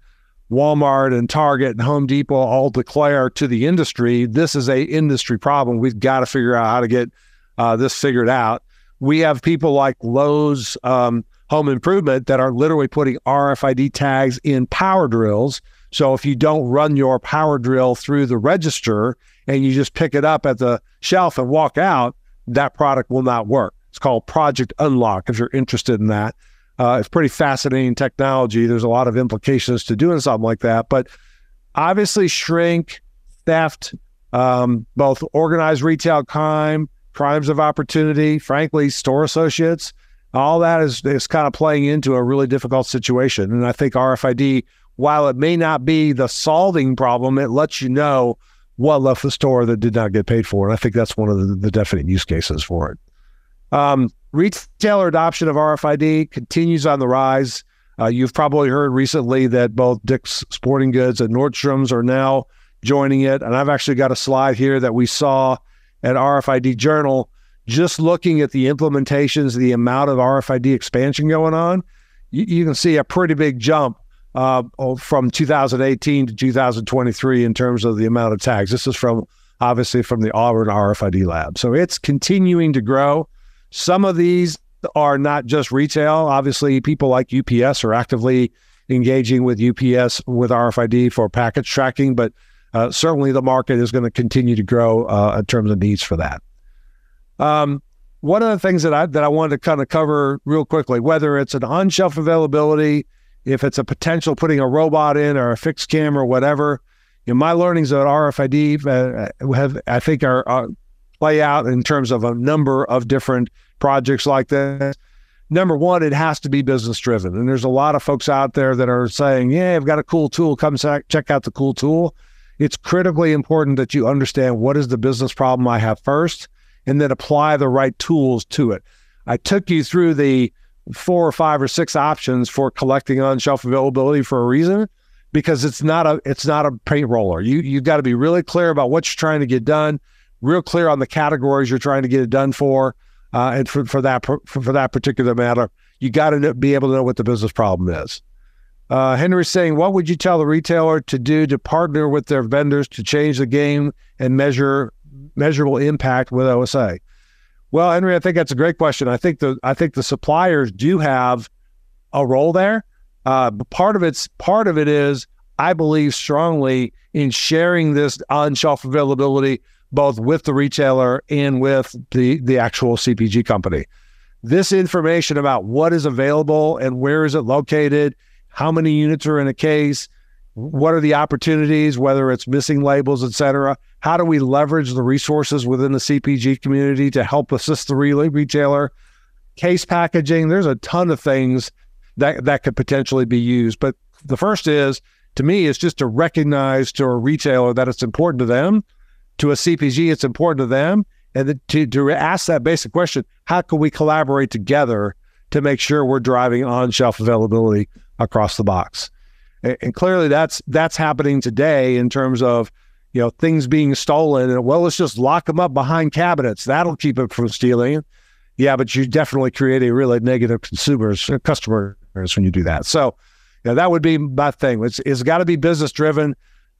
Walmart 0.51 1.17
and 1.17 1.29
Target 1.29 1.71
and 1.71 1.81
Home 1.81 2.05
Depot 2.05 2.35
all 2.35 2.69
declare 2.69 3.29
to 3.31 3.47
the 3.47 3.65
industry 3.65 4.25
this 4.25 4.55
is 4.55 4.69
a 4.69 4.83
industry 4.83 5.39
problem. 5.39 5.79
We've 5.79 5.99
got 5.99 6.19
to 6.19 6.25
figure 6.25 6.55
out 6.55 6.65
how 6.65 6.81
to 6.81 6.87
get 6.87 7.11
uh, 7.57 7.75
this 7.75 7.99
figured 7.99 8.29
out. 8.29 8.63
We 8.99 9.19
have 9.19 9.41
people 9.41 9.73
like 9.73 9.97
Lowe's 10.01 10.77
um, 10.83 11.25
Home 11.49 11.69
Improvement 11.69 12.27
that 12.27 12.39
are 12.39 12.51
literally 12.51 12.87
putting 12.87 13.17
RFID 13.25 13.93
tags 13.93 14.39
in 14.43 14.67
power 14.67 15.07
drills. 15.07 15.61
So 15.91 16.13
if 16.13 16.25
you 16.25 16.35
don't 16.35 16.67
run 16.67 16.95
your 16.95 17.19
power 17.19 17.57
drill 17.57 17.95
through 17.95 18.25
the 18.27 18.37
register 18.37 19.17
and 19.47 19.63
you 19.63 19.73
just 19.73 19.93
pick 19.93 20.15
it 20.15 20.25
up 20.25 20.45
at 20.45 20.57
the 20.57 20.81
shelf 21.01 21.37
and 21.37 21.49
walk 21.49 21.77
out, 21.77 22.15
that 22.47 22.73
product 22.73 23.09
will 23.09 23.23
not 23.23 23.47
work. 23.47 23.73
It's 23.89 23.99
called 23.99 24.27
Project 24.27 24.73
Unlock 24.79 25.29
if 25.29 25.39
you're 25.39 25.49
interested 25.53 25.99
in 25.99 26.07
that. 26.07 26.35
Uh, 26.77 26.97
it's 26.99 27.09
pretty 27.09 27.29
fascinating 27.29 27.95
technology. 27.95 28.65
There's 28.65 28.83
a 28.83 28.89
lot 28.89 29.07
of 29.07 29.15
implications 29.15 29.83
to 29.85 29.95
doing 29.95 30.19
something 30.19 30.43
like 30.43 30.59
that. 30.59 30.89
But 30.89 31.07
obviously, 31.75 32.27
shrink, 32.27 33.01
theft, 33.45 33.95
um, 34.33 34.85
both 34.97 35.23
organized 35.33 35.81
retail 35.81 36.23
crime, 36.23 36.89
crimes 37.13 37.47
of 37.47 37.59
opportunity, 37.59 38.39
frankly, 38.39 38.89
store 38.89 39.23
associates, 39.23 39.93
all 40.33 40.59
that 40.59 40.81
is, 40.81 41.01
is 41.05 41.27
kind 41.27 41.47
of 41.47 41.53
playing 41.53 41.85
into 41.85 42.13
a 42.13 42.21
really 42.21 42.47
difficult 42.47 42.87
situation. 42.87 43.51
And 43.51 43.65
I 43.65 43.71
think 43.71 43.93
RFID, 43.93 44.65
while 44.97 45.29
it 45.29 45.37
may 45.37 45.55
not 45.55 45.85
be 45.85 46.11
the 46.11 46.27
solving 46.27 46.95
problem, 46.95 47.37
it 47.37 47.49
lets 47.49 47.81
you 47.81 47.89
know 47.89 48.37
what 48.75 49.01
left 49.01 49.23
the 49.23 49.31
store 49.31 49.65
that 49.65 49.77
did 49.77 49.95
not 49.95 50.11
get 50.11 50.25
paid 50.25 50.45
for. 50.45 50.67
And 50.67 50.73
I 50.73 50.75
think 50.75 50.93
that's 50.93 51.15
one 51.15 51.29
of 51.29 51.39
the, 51.39 51.55
the 51.55 51.71
definite 51.71 52.09
use 52.09 52.25
cases 52.25 52.61
for 52.61 52.91
it. 52.91 52.99
Um, 53.71 54.09
retailer 54.35 55.07
adoption 55.07 55.47
of 55.47 55.55
RFID 55.55 56.31
continues 56.31 56.85
on 56.85 56.99
the 56.99 57.07
rise. 57.07 57.63
Uh, 57.99 58.07
you've 58.07 58.33
probably 58.33 58.69
heard 58.69 58.91
recently 58.91 59.47
that 59.47 59.75
both 59.75 59.99
Dick's 60.05 60.43
Sporting 60.49 60.91
Goods 60.91 61.21
and 61.21 61.33
Nordstrom's 61.33 61.91
are 61.91 62.03
now 62.03 62.45
joining 62.83 63.21
it. 63.21 63.41
And 63.41 63.55
I've 63.55 63.69
actually 63.69 63.95
got 63.95 64.11
a 64.11 64.15
slide 64.15 64.57
here 64.57 64.79
that 64.79 64.93
we 64.93 65.05
saw 65.05 65.57
at 66.03 66.15
RFID 66.15 66.77
Journal, 66.77 67.29
just 67.67 67.99
looking 67.99 68.41
at 68.41 68.51
the 68.51 68.65
implementations, 68.65 69.55
the 69.55 69.71
amount 69.71 70.09
of 70.09 70.17
RFID 70.17 70.73
expansion 70.73 71.27
going 71.29 71.53
on. 71.53 71.81
You, 72.31 72.45
you 72.47 72.65
can 72.65 72.75
see 72.75 72.97
a 72.97 73.03
pretty 73.03 73.33
big 73.33 73.59
jump 73.59 73.97
uh, 74.35 74.63
from 74.99 75.31
2018 75.31 76.27
to 76.27 76.35
2023 76.35 77.45
in 77.45 77.53
terms 77.53 77.85
of 77.85 77.97
the 77.97 78.05
amount 78.05 78.33
of 78.33 78.41
tags. 78.41 78.71
This 78.71 78.85
is 78.85 78.95
from 78.95 79.25
obviously 79.61 80.03
from 80.03 80.19
the 80.19 80.33
Auburn 80.33 80.67
RFID 80.67 81.25
lab. 81.25 81.57
So 81.57 81.73
it's 81.73 81.97
continuing 81.97 82.73
to 82.73 82.81
grow. 82.81 83.29
Some 83.75 84.05
of 84.05 84.15
these 84.15 84.57
are 84.95 85.17
not 85.17 85.45
just 85.45 85.69
retail. 85.69 86.13
Obviously, 86.13 86.79
people 86.79 87.09
like 87.09 87.33
UPS 87.33 87.83
are 87.83 87.93
actively 87.93 88.53
engaging 88.87 89.43
with 89.43 89.61
UPS 89.61 90.21
with 90.27 90.49
RFID 90.49 91.11
for 91.11 91.27
package 91.27 91.69
tracking, 91.69 92.15
but 92.15 92.31
uh, 92.73 92.89
certainly 92.89 93.33
the 93.33 93.41
market 93.41 93.77
is 93.77 93.91
going 93.91 94.05
to 94.05 94.11
continue 94.11 94.55
to 94.55 94.63
grow 94.63 95.03
uh, 95.07 95.35
in 95.39 95.45
terms 95.45 95.71
of 95.71 95.79
needs 95.79 96.01
for 96.01 96.15
that. 96.15 96.41
Um, 97.37 97.83
one 98.21 98.41
of 98.41 98.49
the 98.49 98.59
things 98.59 98.81
that 98.83 98.93
I 98.93 99.07
that 99.07 99.25
I 99.25 99.27
wanted 99.27 99.49
to 99.49 99.57
kind 99.57 99.81
of 99.81 99.89
cover 99.89 100.39
real 100.45 100.63
quickly, 100.63 101.01
whether 101.01 101.37
it's 101.37 101.53
an 101.53 101.65
on-shelf 101.65 102.17
availability, 102.17 103.05
if 103.43 103.61
it's 103.61 103.77
a 103.77 103.83
potential 103.83 104.37
putting 104.37 104.61
a 104.61 104.67
robot 104.69 105.17
in 105.17 105.35
or 105.35 105.51
a 105.51 105.57
fixed 105.57 105.89
camera, 105.89 106.23
or 106.23 106.25
whatever, 106.25 106.79
you 107.25 107.33
know, 107.33 107.37
my 107.37 107.51
learnings 107.51 107.91
at 107.91 108.07
RFID 108.07 108.87
uh, 108.87 109.53
have 109.53 109.77
I 109.85 109.99
think 109.99 110.23
are, 110.23 110.47
are 110.47 110.69
play 111.19 111.41
out 111.41 111.65
in 111.65 111.83
terms 111.83 112.11
of 112.11 112.23
a 112.23 112.33
number 112.35 112.85
of 112.85 113.07
different 113.07 113.49
projects 113.85 114.25
like 114.25 114.47
this. 114.47 114.95
Number 115.51 115.77
one, 115.77 116.01
it 116.01 116.11
has 116.11 116.39
to 116.39 116.49
be 116.49 116.63
business 116.63 116.97
driven. 116.97 117.35
And 117.35 117.47
there's 117.47 117.63
a 117.63 117.69
lot 117.69 117.93
of 117.93 118.01
folks 118.01 118.27
out 118.27 118.55
there 118.55 118.75
that 118.75 118.89
are 118.89 119.07
saying, 119.07 119.51
yeah, 119.51 119.75
I've 119.75 119.85
got 119.85 119.99
a 119.99 120.03
cool 120.03 120.27
tool. 120.27 120.55
Come 120.55 120.75
check 120.75 121.29
out 121.29 121.43
the 121.43 121.51
cool 121.51 121.75
tool. 121.75 122.15
It's 122.57 122.75
critically 122.77 123.31
important 123.31 123.77
that 123.77 123.93
you 123.93 124.07
understand 124.07 124.57
what 124.57 124.75
is 124.75 124.87
the 124.87 124.97
business 124.97 125.35
problem 125.35 125.67
I 125.67 125.77
have 125.77 125.99
first 125.99 126.47
and 126.87 126.99
then 126.99 127.11
apply 127.11 127.57
the 127.57 127.69
right 127.69 127.97
tools 127.99 128.43
to 128.45 128.71
it. 128.71 128.81
I 129.27 129.37
took 129.37 129.69
you 129.69 129.83
through 129.83 130.15
the 130.15 130.51
four 130.91 131.27
or 131.27 131.31
five 131.31 131.61
or 131.61 131.67
six 131.67 131.95
options 131.95 132.49
for 132.49 132.71
collecting 132.71 133.21
on 133.21 133.37
shelf 133.37 133.65
availability 133.65 134.23
for 134.23 134.41
a 134.41 134.47
reason 134.47 134.89
because 135.31 135.63
it's 135.63 135.83
not 135.83 136.07
a 136.07 136.19
it's 136.25 136.47
not 136.47 136.65
a 136.65 136.71
paint 136.85 137.07
roller. 137.07 137.39
You 137.39 137.59
you've 137.59 137.83
got 137.83 137.97
to 137.97 138.03
be 138.03 138.15
really 138.15 138.41
clear 138.41 138.71
about 138.71 138.89
what 138.89 139.07
you're 139.07 139.19
trying 139.19 139.41
to 139.41 139.45
get 139.45 139.63
done, 139.63 139.99
real 140.41 140.63
clear 140.63 140.89
on 140.89 140.97
the 140.97 141.05
categories 141.05 141.69
you're 141.69 141.77
trying 141.77 142.01
to 142.01 142.07
get 142.07 142.21
it 142.21 142.31
done 142.31 142.51
for, 142.51 142.95
uh, 143.35 143.51
and 143.53 143.67
for, 143.67 143.85
for 143.85 144.01
that 144.01 144.25
for, 144.25 144.41
for 144.47 144.71
that 144.71 144.93
particular 144.93 145.35
matter, 145.35 145.69
you 145.99 146.09
got 146.09 146.29
to 146.29 146.53
be 146.53 146.73
able 146.73 146.87
to 146.87 146.95
know 146.95 147.03
what 147.03 147.17
the 147.17 147.23
business 147.23 147.51
problem 147.51 147.93
is. 147.93 148.21
Uh, 148.89 149.17
Henry's 149.17 149.49
saying, 149.49 149.75
what 149.75 149.93
would 149.93 150.07
you 150.07 150.15
tell 150.15 150.37
the 150.37 150.45
retailer 150.45 151.01
to 151.01 151.19
do 151.19 151.45
to 151.47 151.59
partner 151.59 152.07
with 152.07 152.27
their 152.27 152.43
vendors 152.43 152.87
to 152.87 153.03
change 153.03 153.39
the 153.39 153.45
game 153.45 153.91
and 154.19 154.37
measure 154.37 154.93
measurable 155.35 155.77
impact 155.77 156.31
with 156.31 156.47
OSA? 156.47 156.99
Well, 157.71 157.91
Henry, 157.91 158.15
I 158.15 158.19
think 158.19 158.35
that's 158.35 158.53
a 158.53 158.55
great 158.55 158.77
question. 158.77 159.09
I 159.09 159.17
think 159.17 159.39
the 159.39 159.57
I 159.63 159.73
think 159.73 159.95
the 159.95 160.03
suppliers 160.03 160.71
do 160.71 160.97
have 160.99 161.49
a 162.13 162.25
role 162.25 162.53
there. 162.53 162.85
Uh, 163.25 163.51
but 163.51 163.69
part 163.69 163.97
of 163.97 164.03
it's 164.03 164.29
part 164.37 164.67
of 164.67 164.77
it 164.77 164.87
is 164.87 165.27
I 165.59 165.73
believe 165.73 166.15
strongly 166.15 166.93
in 167.13 167.31
sharing 167.31 167.95
this 167.95 168.17
on 168.29 168.55
shelf 168.55 168.85
availability 168.85 169.61
both 169.91 170.19
with 170.19 170.43
the 170.43 170.53
retailer 170.53 171.23
and 171.29 171.61
with 171.61 171.95
the, 172.11 172.39
the 172.41 172.57
actual 172.57 172.97
CPG 172.97 173.45
company. 173.45 173.85
This 174.43 174.71
information 174.71 175.37
about 175.37 175.65
what 175.65 175.93
is 175.93 176.05
available 176.05 176.77
and 176.77 176.99
where 176.99 177.25
is 177.25 177.33
it 177.33 177.41
located, 177.41 178.15
how 178.49 178.71
many 178.71 178.91
units 178.91 179.25
are 179.25 179.39
in 179.39 179.47
a 179.47 179.53
case, 179.53 180.07
what 180.53 180.93
are 180.93 181.01
the 181.01 181.13
opportunities, 181.13 181.97
whether 181.97 182.31
it's 182.31 182.47
missing 182.47 182.81
labels, 182.81 183.23
et 183.23 183.33
cetera. 183.33 183.77
How 183.99 184.15
do 184.15 184.23
we 184.23 184.39
leverage 184.39 184.93
the 184.93 185.03
resources 185.03 185.67
within 185.67 185.91
the 185.91 185.99
CPG 185.99 186.61
community 186.61 187.11
to 187.11 187.23
help 187.23 187.51
assist 187.51 187.87
the 187.87 187.95
retailer? 187.95 188.91
Case 189.57 189.83
packaging, 189.83 190.47
there's 190.47 190.65
a 190.65 190.75
ton 190.75 191.11
of 191.11 191.19
things 191.19 191.71
that, 192.15 192.45
that 192.45 192.63
could 192.63 192.75
potentially 192.75 193.25
be 193.25 193.39
used. 193.39 193.79
But 193.79 193.95
the 194.23 194.37
first 194.37 194.67
is, 194.67 195.01
to 195.35 195.43
me, 195.43 195.65
is 195.65 195.77
just 195.77 195.97
to 195.97 196.05
recognize 196.05 196.93
to 196.93 197.03
a 197.03 197.15
retailer 197.17 197.73
that 197.73 197.89
it's 197.89 198.03
important 198.03 198.39
to 198.39 198.45
them 198.45 198.83
to 199.37 199.51
a 199.51 199.55
CPG, 199.55 200.11
it's 200.11 200.23
important 200.23 200.59
to 200.59 200.65
them. 200.65 201.05
And 201.33 201.59
to, 201.67 201.85
to 201.85 202.11
ask 202.11 202.47
that 202.47 202.63
basic 202.63 202.93
question, 202.93 203.25
how 203.45 203.61
can 203.61 203.79
we 203.79 203.89
collaborate 203.89 204.51
together 204.51 205.15
to 205.51 205.61
make 205.61 205.79
sure 205.79 206.05
we're 206.05 206.19
driving 206.21 206.63
on 206.63 206.91
shelf 206.91 207.19
availability 207.19 207.89
across 208.19 208.57
the 208.57 208.63
box? 208.63 209.11
And, 209.63 209.77
and 209.81 209.93
clearly 209.93 210.27
that's 210.27 210.61
that's 210.67 210.95
happening 210.95 211.41
today 211.41 211.97
in 211.97 212.09
terms 212.09 212.41
of 212.41 212.71
you 213.11 213.21
know 213.21 213.31
things 213.31 213.67
being 213.67 213.95
stolen 213.95 214.49
and 214.49 214.63
well 214.63 214.81
let's 214.81 214.97
just 214.97 215.17
lock 215.17 215.45
them 215.45 215.59
up 215.59 215.73
behind 215.73 216.11
cabinets 216.11 216.65
that'll 216.65 216.97
keep 216.97 217.17
it 217.17 217.31
from 217.31 217.47
stealing 217.47 218.03
Yeah, 218.57 218.75
but 218.75 218.95
you 218.95 219.05
definitely 219.05 219.51
create 219.51 219.83
a 219.83 219.93
really 219.93 220.19
negative 220.19 220.61
consumers 220.61 221.29
uh, 221.29 221.39
customers 221.39 221.95
when 222.35 222.43
you 222.43 222.51
do 222.51 222.63
that. 222.63 222.85
So, 222.85 223.15
yeah, 223.65 223.73
that 223.73 223.91
would 223.91 224.01
be 224.01 224.17
my 224.17 224.51
thing. 224.51 224.83
It's 224.83 224.99
it's 224.99 225.23
got 225.23 225.39
to 225.39 225.45
be 225.45 225.55
business 225.55 225.91
driven. 225.91 226.35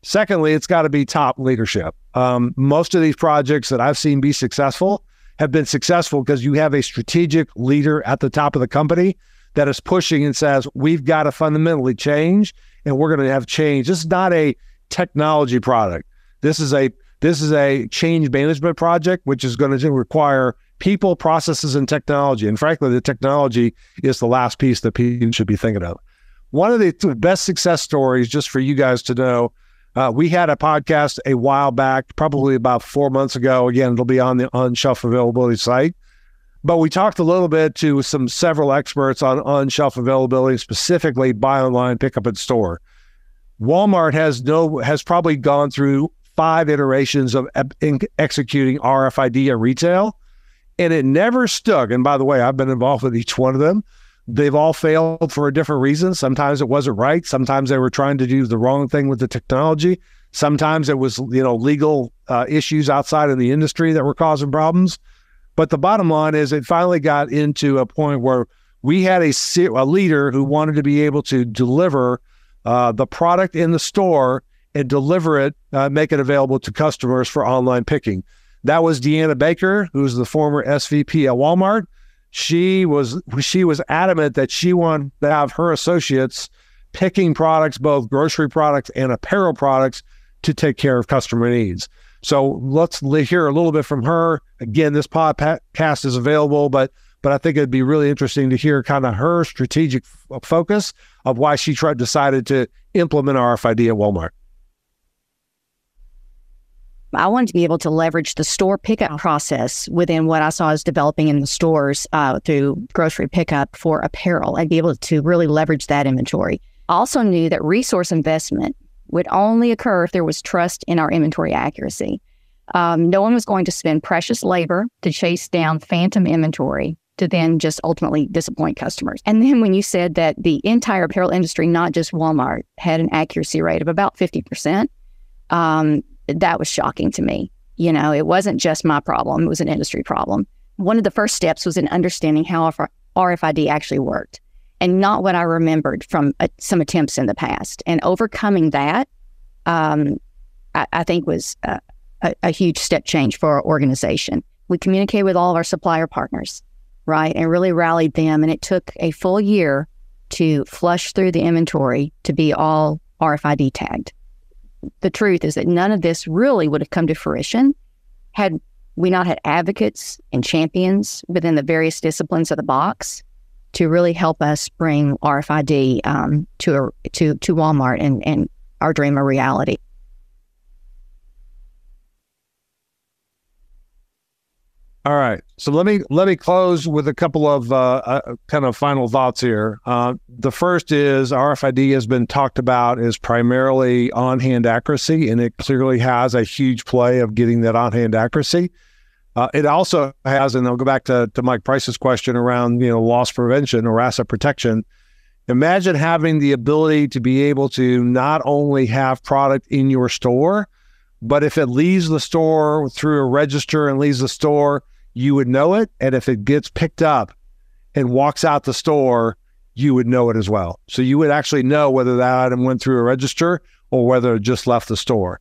Secondly, 0.06 0.54
it's 0.54 0.68
got 0.68 0.84
to 0.84 0.90
be 0.90 1.04
top 1.04 1.40
leadership. 1.40 1.96
Um, 2.14 2.54
most 2.58 2.94
of 2.94 3.02
these 3.02 3.16
projects 3.16 3.70
that 3.70 3.82
I've 3.82 3.98
seen 3.98 4.22
be 4.22 4.32
successful 4.32 5.04
have 5.40 5.50
been 5.50 5.66
successful 5.66 6.24
because 6.24 6.46
you 6.46 6.54
have 6.54 6.76
a 6.76 6.84
strategic 6.84 7.50
leader 7.56 8.06
at 8.06 8.20
the 8.20 8.30
top 8.30 8.56
of 8.56 8.60
the 8.60 8.68
company 8.68 9.18
that 9.56 9.68
is 9.68 9.80
pushing 9.80 10.24
and 10.24 10.36
says, 10.36 10.68
we've 10.76 11.06
got 11.06 11.24
to 11.24 11.32
fundamentally 11.32 11.96
change 11.96 12.54
and 12.86 13.00
we're 13.00 13.16
going 13.16 13.26
to 13.26 13.34
have 13.34 13.48
change. 13.48 13.88
This 13.88 13.98
is 13.98 14.06
not 14.06 14.32
a 14.32 14.56
technology 14.90 15.60
product. 15.60 16.08
This 16.42 16.60
is 16.60 16.72
a 16.72 16.92
this 17.22 17.42
is 17.42 17.52
a 17.52 17.88
change 17.88 18.30
management 18.30 18.78
project, 18.78 19.26
which 19.26 19.44
is 19.44 19.56
going 19.56 19.76
to 19.76 19.92
require 19.92 20.56
people, 20.78 21.16
processes, 21.16 21.74
and 21.74 21.90
technology. 21.90 22.48
And 22.48 22.60
frankly, 22.60 22.92
the 22.92 23.02
technology 23.02 23.74
is 24.04 24.20
the 24.20 24.28
last 24.28 24.60
piece 24.60 24.82
that 24.82 24.92
people 24.92 25.32
should 25.32 25.48
be 25.48 25.56
thinking 25.56 25.82
of. 25.82 25.98
One 26.52 26.72
of 26.72 26.80
the 26.80 27.16
best 27.18 27.44
success 27.44 27.82
stories, 27.82 28.30
just 28.30 28.52
for 28.52 28.60
you 28.60 28.76
guys 28.76 29.02
to 29.04 29.16
know, 29.16 29.52
uh, 29.96 30.12
we 30.14 30.30
had 30.30 30.50
a 30.50 30.56
podcast 30.56 31.20
a 31.26 31.36
while 31.36 31.72
back, 31.72 32.16
probably 32.16 32.56
about 32.56 32.84
four 32.84 33.10
months 33.10 33.36
ago. 33.36 33.68
Again, 33.68 33.94
it'll 33.94 34.06
be 34.06 34.20
on 34.20 34.38
the 34.38 34.50
on 34.54 34.74
shelf 34.74 35.04
availability 35.04 35.58
site. 35.58 35.96
But 36.64 36.78
we 36.78 36.90
talked 36.90 37.20
a 37.20 37.24
little 37.24 37.48
bit 37.48 37.76
to 37.76 38.02
some 38.02 38.28
several 38.28 38.74
experts 38.74 39.22
on 39.22 39.40
on 39.42 39.70
shelf 39.70 39.98
availability, 39.98 40.58
specifically 40.58 41.32
buy 41.32 41.62
online, 41.62 41.98
pick 41.98 42.18
up 42.18 42.28
in 42.28 42.36
store. 42.36 42.82
Walmart 43.62 44.14
has 44.14 44.44
no 44.44 44.80
has 44.80 45.02
probably 45.02 45.38
gone 45.38 45.72
through 45.72 46.12
five 46.36 46.70
iterations 46.70 47.36
of 47.36 47.48
executing 48.20 48.80
RFID 48.80 49.50
at 49.50 49.58
retail, 49.58 50.18
and 50.78 50.92
it 50.92 51.06
never 51.06 51.48
stuck. 51.48 51.90
And 51.92 52.04
by 52.04 52.18
the 52.18 52.26
way, 52.26 52.42
I've 52.42 52.58
been 52.58 52.70
involved 52.70 53.04
with 53.04 53.16
each 53.16 53.38
one 53.38 53.54
of 53.54 53.62
them. 53.62 53.84
They've 54.28 54.56
all 54.56 54.74
failed 54.74 55.32
for 55.32 55.48
a 55.48 55.54
different 55.54 55.82
reason. 55.82 56.16
Sometimes 56.16 56.62
it 56.62 56.68
wasn't 56.68 56.98
right. 56.98 57.26
Sometimes 57.26 57.70
they 57.70 57.78
were 57.78 57.92
trying 57.92 58.18
to 58.18 58.28
do 58.28 58.46
the 58.46 58.58
wrong 58.58 58.88
thing 58.88 59.08
with 59.08 59.20
the 59.20 59.28
technology. 59.28 60.00
Sometimes 60.32 60.90
it 60.90 60.98
was, 60.98 61.20
you 61.30 61.44
know, 61.44 61.56
legal 61.56 62.12
uh, 62.28 62.46
issues 62.50 62.90
outside 62.90 63.30
of 63.30 63.38
the 63.38 63.52
industry 63.52 63.94
that 63.94 64.04
were 64.04 64.16
causing 64.16 64.52
problems. 64.52 64.98
But 65.56 65.70
the 65.70 65.78
bottom 65.78 66.10
line 66.10 66.36
is, 66.36 66.52
it 66.52 66.66
finally 66.66 67.00
got 67.00 67.32
into 67.32 67.78
a 67.78 67.86
point 67.86 68.22
where 68.22 68.48
we 68.82 69.04
had 69.04 69.22
a, 69.22 69.32
a 69.58 69.86
leader 69.86 70.32
who 70.32 70.44
wanted 70.44 70.76
to 70.76 70.84
be 70.84 71.02
able 71.02 71.22
to 71.24 71.46
deliver 71.46 72.20
uh, 72.66 72.92
the 72.92 73.08
product 73.08 73.56
in 73.56 73.72
the 73.72 73.80
store 73.80 74.44
and 74.74 74.90
deliver 74.90 75.40
it, 75.40 75.56
uh, 75.72 75.88
make 75.90 76.12
it 76.12 76.20
available 76.20 76.60
to 76.60 76.72
customers 76.72 77.30
for 77.30 77.48
online 77.48 77.86
picking. 77.86 78.24
That 78.64 78.84
was 78.84 79.00
Deanna 79.00 79.38
Baker, 79.38 79.88
who's 79.94 80.16
the 80.16 80.26
former 80.26 80.66
SVP 80.66 81.28
at 81.28 81.38
Walmart 81.38 81.86
she 82.36 82.86
was 82.86 83.22
she 83.40 83.64
was 83.64 83.82
adamant 83.88 84.36
that 84.36 84.52
she 84.52 84.74
wanted 84.74 85.10
to 85.22 85.32
have 85.32 85.54
her 85.54 85.72
associates 85.72 86.50
picking 86.92 87.34
products, 87.34 87.78
both 87.78 88.10
grocery 88.10 88.50
products 88.50 88.90
and 88.90 89.14
apparel 89.14 89.54
products, 89.54 90.04
to 90.42 90.54
take 90.54 90.76
care 90.76 90.98
of 90.98 91.08
customer 91.08 91.50
needs. 91.50 91.88
So 92.24 92.60
let's 92.62 93.00
hear 93.00 93.48
a 93.48 93.54
little 93.54 93.72
bit 93.72 93.86
from 93.86 94.04
her. 94.04 94.42
Again, 94.60 94.92
this 94.92 95.08
podcast 95.08 96.04
is 96.04 96.18
available, 96.18 96.68
but 96.68 96.92
but 97.22 97.32
I 97.32 97.38
think 97.38 97.56
it'd 97.56 97.72
be 97.72 97.84
really 97.84 98.10
interesting 98.10 98.50
to 98.50 98.58
hear 98.58 98.84
kind 98.84 99.06
of 99.06 99.14
her 99.14 99.46
strategic 99.46 100.04
f- 100.04 100.44
focus 100.44 100.92
of 101.24 101.38
why 101.38 101.56
she 101.56 101.74
tried 101.74 101.98
decided 101.98 102.46
to 102.48 102.68
implement 102.96 103.38
RFID 103.38 103.88
at 103.88 103.96
Walmart. 103.96 104.32
I 107.14 107.28
wanted 107.28 107.48
to 107.48 107.54
be 107.54 107.64
able 107.64 107.78
to 107.80 107.90
leverage 107.90 108.36
the 108.36 108.44
store 108.44 108.78
pickup 108.78 109.20
process 109.20 109.88
within 109.90 110.26
what 110.26 110.42
I 110.42 110.50
saw 110.50 110.70
as 110.70 110.84
developing 110.84 111.28
in 111.28 111.40
the 111.40 111.48
stores 111.48 112.08
uh, 112.12 112.40
through 112.42 112.86
grocery 112.94 113.28
pickup 113.28 113.76
for 113.76 114.00
apparel 114.00 114.56
and 114.56 114.70
be 114.70 114.78
able 114.78 114.96
to 114.96 115.22
really 115.22 115.48
leverage 115.48 115.88
that 115.88 116.08
inventory. 116.08 116.62
I 116.90 116.96
also 116.96 117.22
knew 117.22 117.50
that 117.50 117.64
resource 117.64 118.12
investment 118.12 118.76
would 119.10 119.28
only 119.32 119.72
occur 119.72 120.04
if 120.04 120.12
there 120.12 120.24
was 120.24 120.42
trust 120.42 120.84
in 120.88 121.00
our 121.00 121.12
inventory 121.12 121.54
accuracy. 121.54 122.22
Um, 122.74 123.10
no 123.10 123.22
one 123.22 123.34
was 123.34 123.46
going 123.46 123.66
to 123.66 123.72
spend 123.72 124.04
precious 124.04 124.44
labor 124.44 124.88
to 125.02 125.12
chase 125.12 125.48
down 125.48 125.80
phantom 125.80 126.26
inventory 126.26 126.98
to 127.18 127.28
then 127.28 127.60
just 127.60 127.80
ultimately 127.84 128.28
disappoint 128.28 128.78
customers. 128.78 129.22
And 129.26 129.42
then 129.42 129.62
when 129.62 129.74
you 129.74 129.82
said 129.82 130.16
that 130.16 130.36
the 130.42 130.60
entire 130.64 131.06
apparel 131.06 131.30
industry, 131.30 131.68
not 131.68 131.92
just 131.92 132.12
Walmart, 132.12 132.64
had 132.78 133.00
an 133.00 133.10
accuracy 133.12 133.62
rate 133.62 133.82
of 133.82 133.88
about 133.88 134.18
50%, 134.18 134.88
um, 135.50 136.04
that 136.28 136.60
was 136.60 136.68
shocking 136.68 137.12
to 137.12 137.22
me. 137.22 137.52
You 137.78 137.92
know, 137.92 138.14
it 138.14 138.26
wasn't 138.26 138.60
just 138.60 138.86
my 138.86 139.00
problem, 139.00 139.44
it 139.44 139.50
was 139.50 139.62
an 139.62 139.68
industry 139.68 140.04
problem. 140.04 140.48
One 140.78 140.98
of 140.98 141.04
the 141.04 141.12
first 141.12 141.36
steps 141.36 141.66
was 141.66 141.78
in 141.78 141.88
understanding 141.90 142.44
how 142.44 142.72
RFID 143.16 143.68
actually 143.68 144.00
worked 144.00 144.42
and 144.82 145.00
not 145.00 145.24
what 145.24 145.36
I 145.36 145.42
remembered 145.42 146.06
from 146.06 146.34
uh, 146.40 146.48
some 146.60 146.82
attempts 146.82 147.18
in 147.18 147.28
the 147.28 147.36
past. 147.36 147.82
And 147.86 148.04
overcoming 148.04 148.72
that, 148.72 149.08
um, 149.66 150.20
I, 150.74 150.86
I, 150.92 151.04
think 151.04 151.26
was 151.26 151.56
a, 151.64 151.80
a, 152.22 152.34
a 152.44 152.52
huge 152.52 152.78
step 152.78 153.06
change 153.06 153.40
for 153.40 153.54
our 153.54 153.64
organization. 153.64 154.44
We 154.68 154.78
communicated 154.78 155.24
with 155.24 155.38
all 155.38 155.52
of 155.52 155.56
our 155.56 155.64
supplier 155.64 156.08
partners, 156.08 156.62
right, 157.06 157.34
and 157.36 157.50
really 157.50 157.72
rallied 157.72 158.14
them. 158.14 158.44
And 158.44 158.52
it 158.52 158.62
took 158.62 158.92
a 158.98 159.12
full 159.12 159.40
year 159.40 159.88
to 160.32 160.66
flush 160.66 161.14
through 161.14 161.32
the 161.32 161.42
inventory 161.42 162.12
to 162.24 162.34
be 162.34 162.52
all 162.52 163.00
RFID 163.22 163.72
tagged 163.74 164.12
the 165.02 165.10
truth 165.10 165.44
is 165.44 165.56
that 165.56 165.68
none 165.68 165.92
of 165.92 166.02
this 166.02 166.28
really 166.28 166.68
would 166.68 166.82
have 166.82 166.90
come 166.90 167.08
to 167.08 167.16
fruition 167.16 167.74
had 168.32 168.60
we 168.96 169.10
not 169.10 169.28
had 169.28 169.40
advocates 169.44 170.20
and 170.32 170.44
champions 170.44 171.24
within 171.28 171.56
the 171.56 171.64
various 171.64 172.00
disciplines 172.00 172.52
of 172.52 172.58
the 172.58 172.64
box 172.64 173.24
to 173.74 173.90
really 173.90 174.14
help 174.14 174.42
us 174.42 174.70
bring 174.70 175.18
RFID 175.18 176.00
um, 176.06 176.48
to 176.60 176.76
a, 176.76 177.10
to 177.10 177.36
to 177.36 177.56
Walmart 177.56 177.98
and 178.00 178.26
and 178.26 178.50
our 178.82 178.94
dream 178.94 179.18
a 179.18 179.24
reality. 179.24 179.78
All 185.06 185.18
right. 185.18 185.44
So 185.58 185.72
let 185.72 185.86
me 185.86 186.00
let 186.10 186.28
me 186.28 186.36
close 186.36 186.88
with 186.88 187.08
a 187.08 187.14
couple 187.14 187.48
of 187.48 187.72
uh, 187.72 188.02
uh, 188.06 188.36
kind 188.48 188.66
of 188.66 188.76
final 188.76 189.08
thoughts 189.08 189.40
here. 189.40 189.80
Uh, 189.86 190.16
the 190.28 190.52
first 190.52 190.92
is 190.92 191.32
RFID 191.32 191.94
has 191.94 192.08
been 192.08 192.26
talked 192.26 192.58
about 192.58 192.98
as 192.98 193.16
primarily 193.16 194.12
on 194.14 194.40
hand 194.40 194.66
accuracy, 194.66 195.30
and 195.30 195.40
it 195.40 195.56
clearly 195.58 196.00
has 196.00 196.34
a 196.34 196.42
huge 196.42 196.86
play 196.86 197.20
of 197.20 197.36
getting 197.36 197.62
that 197.62 197.76
on 197.76 197.92
hand 197.92 198.16
accuracy. 198.16 198.72
Uh, 199.36 199.48
it 199.54 199.68
also 199.68 200.12
has, 200.24 200.56
and 200.56 200.68
I'll 200.68 200.76
go 200.76 200.86
back 200.86 201.04
to, 201.04 201.30
to 201.36 201.44
Mike 201.44 201.64
Price's 201.64 201.98
question 201.98 202.36
around 202.36 202.82
you 202.82 202.90
know 202.90 203.04
loss 203.04 203.32
prevention 203.32 203.86
or 203.86 204.00
asset 204.00 204.28
protection. 204.28 204.84
Imagine 205.48 205.96
having 205.96 206.40
the 206.40 206.52
ability 206.52 207.10
to 207.10 207.20
be 207.20 207.44
able 207.44 207.70
to 207.70 208.04
not 208.04 208.42
only 208.44 208.88
have 208.88 209.22
product 209.22 209.68
in 209.68 209.92
your 209.92 210.10
store, 210.10 210.68
but 211.22 211.44
if 211.44 211.60
it 211.60 211.68
leaves 211.68 212.10
the 212.10 212.20
store 212.20 212.90
through 212.90 213.20
a 213.20 213.30
register 213.30 213.88
and 213.88 214.00
leaves 214.00 214.18
the 214.18 214.28
store 214.28 214.82
you 215.16 215.34
would 215.34 215.48
know 215.48 215.74
it. 215.74 215.90
And 216.00 216.14
if 216.14 216.30
it 216.30 216.46
gets 216.46 216.70
picked 216.70 217.02
up 217.02 217.34
and 217.96 218.12
walks 218.12 218.44
out 218.44 218.66
the 218.66 218.74
store, 218.74 219.38
you 219.74 219.96
would 219.96 220.08
know 220.08 220.30
it 220.30 220.38
as 220.38 220.50
well. 220.50 220.80
So 220.88 221.02
you 221.02 221.18
would 221.18 221.32
actually 221.32 221.64
know 221.64 221.90
whether 221.90 222.16
that 222.18 222.46
item 222.46 222.64
went 222.64 222.82
through 222.82 223.00
a 223.00 223.04
register 223.04 223.62
or 223.90 224.06
whether 224.06 224.36
it 224.36 224.42
just 224.42 224.68
left 224.68 224.88
the 224.88 224.98
store. 224.98 225.40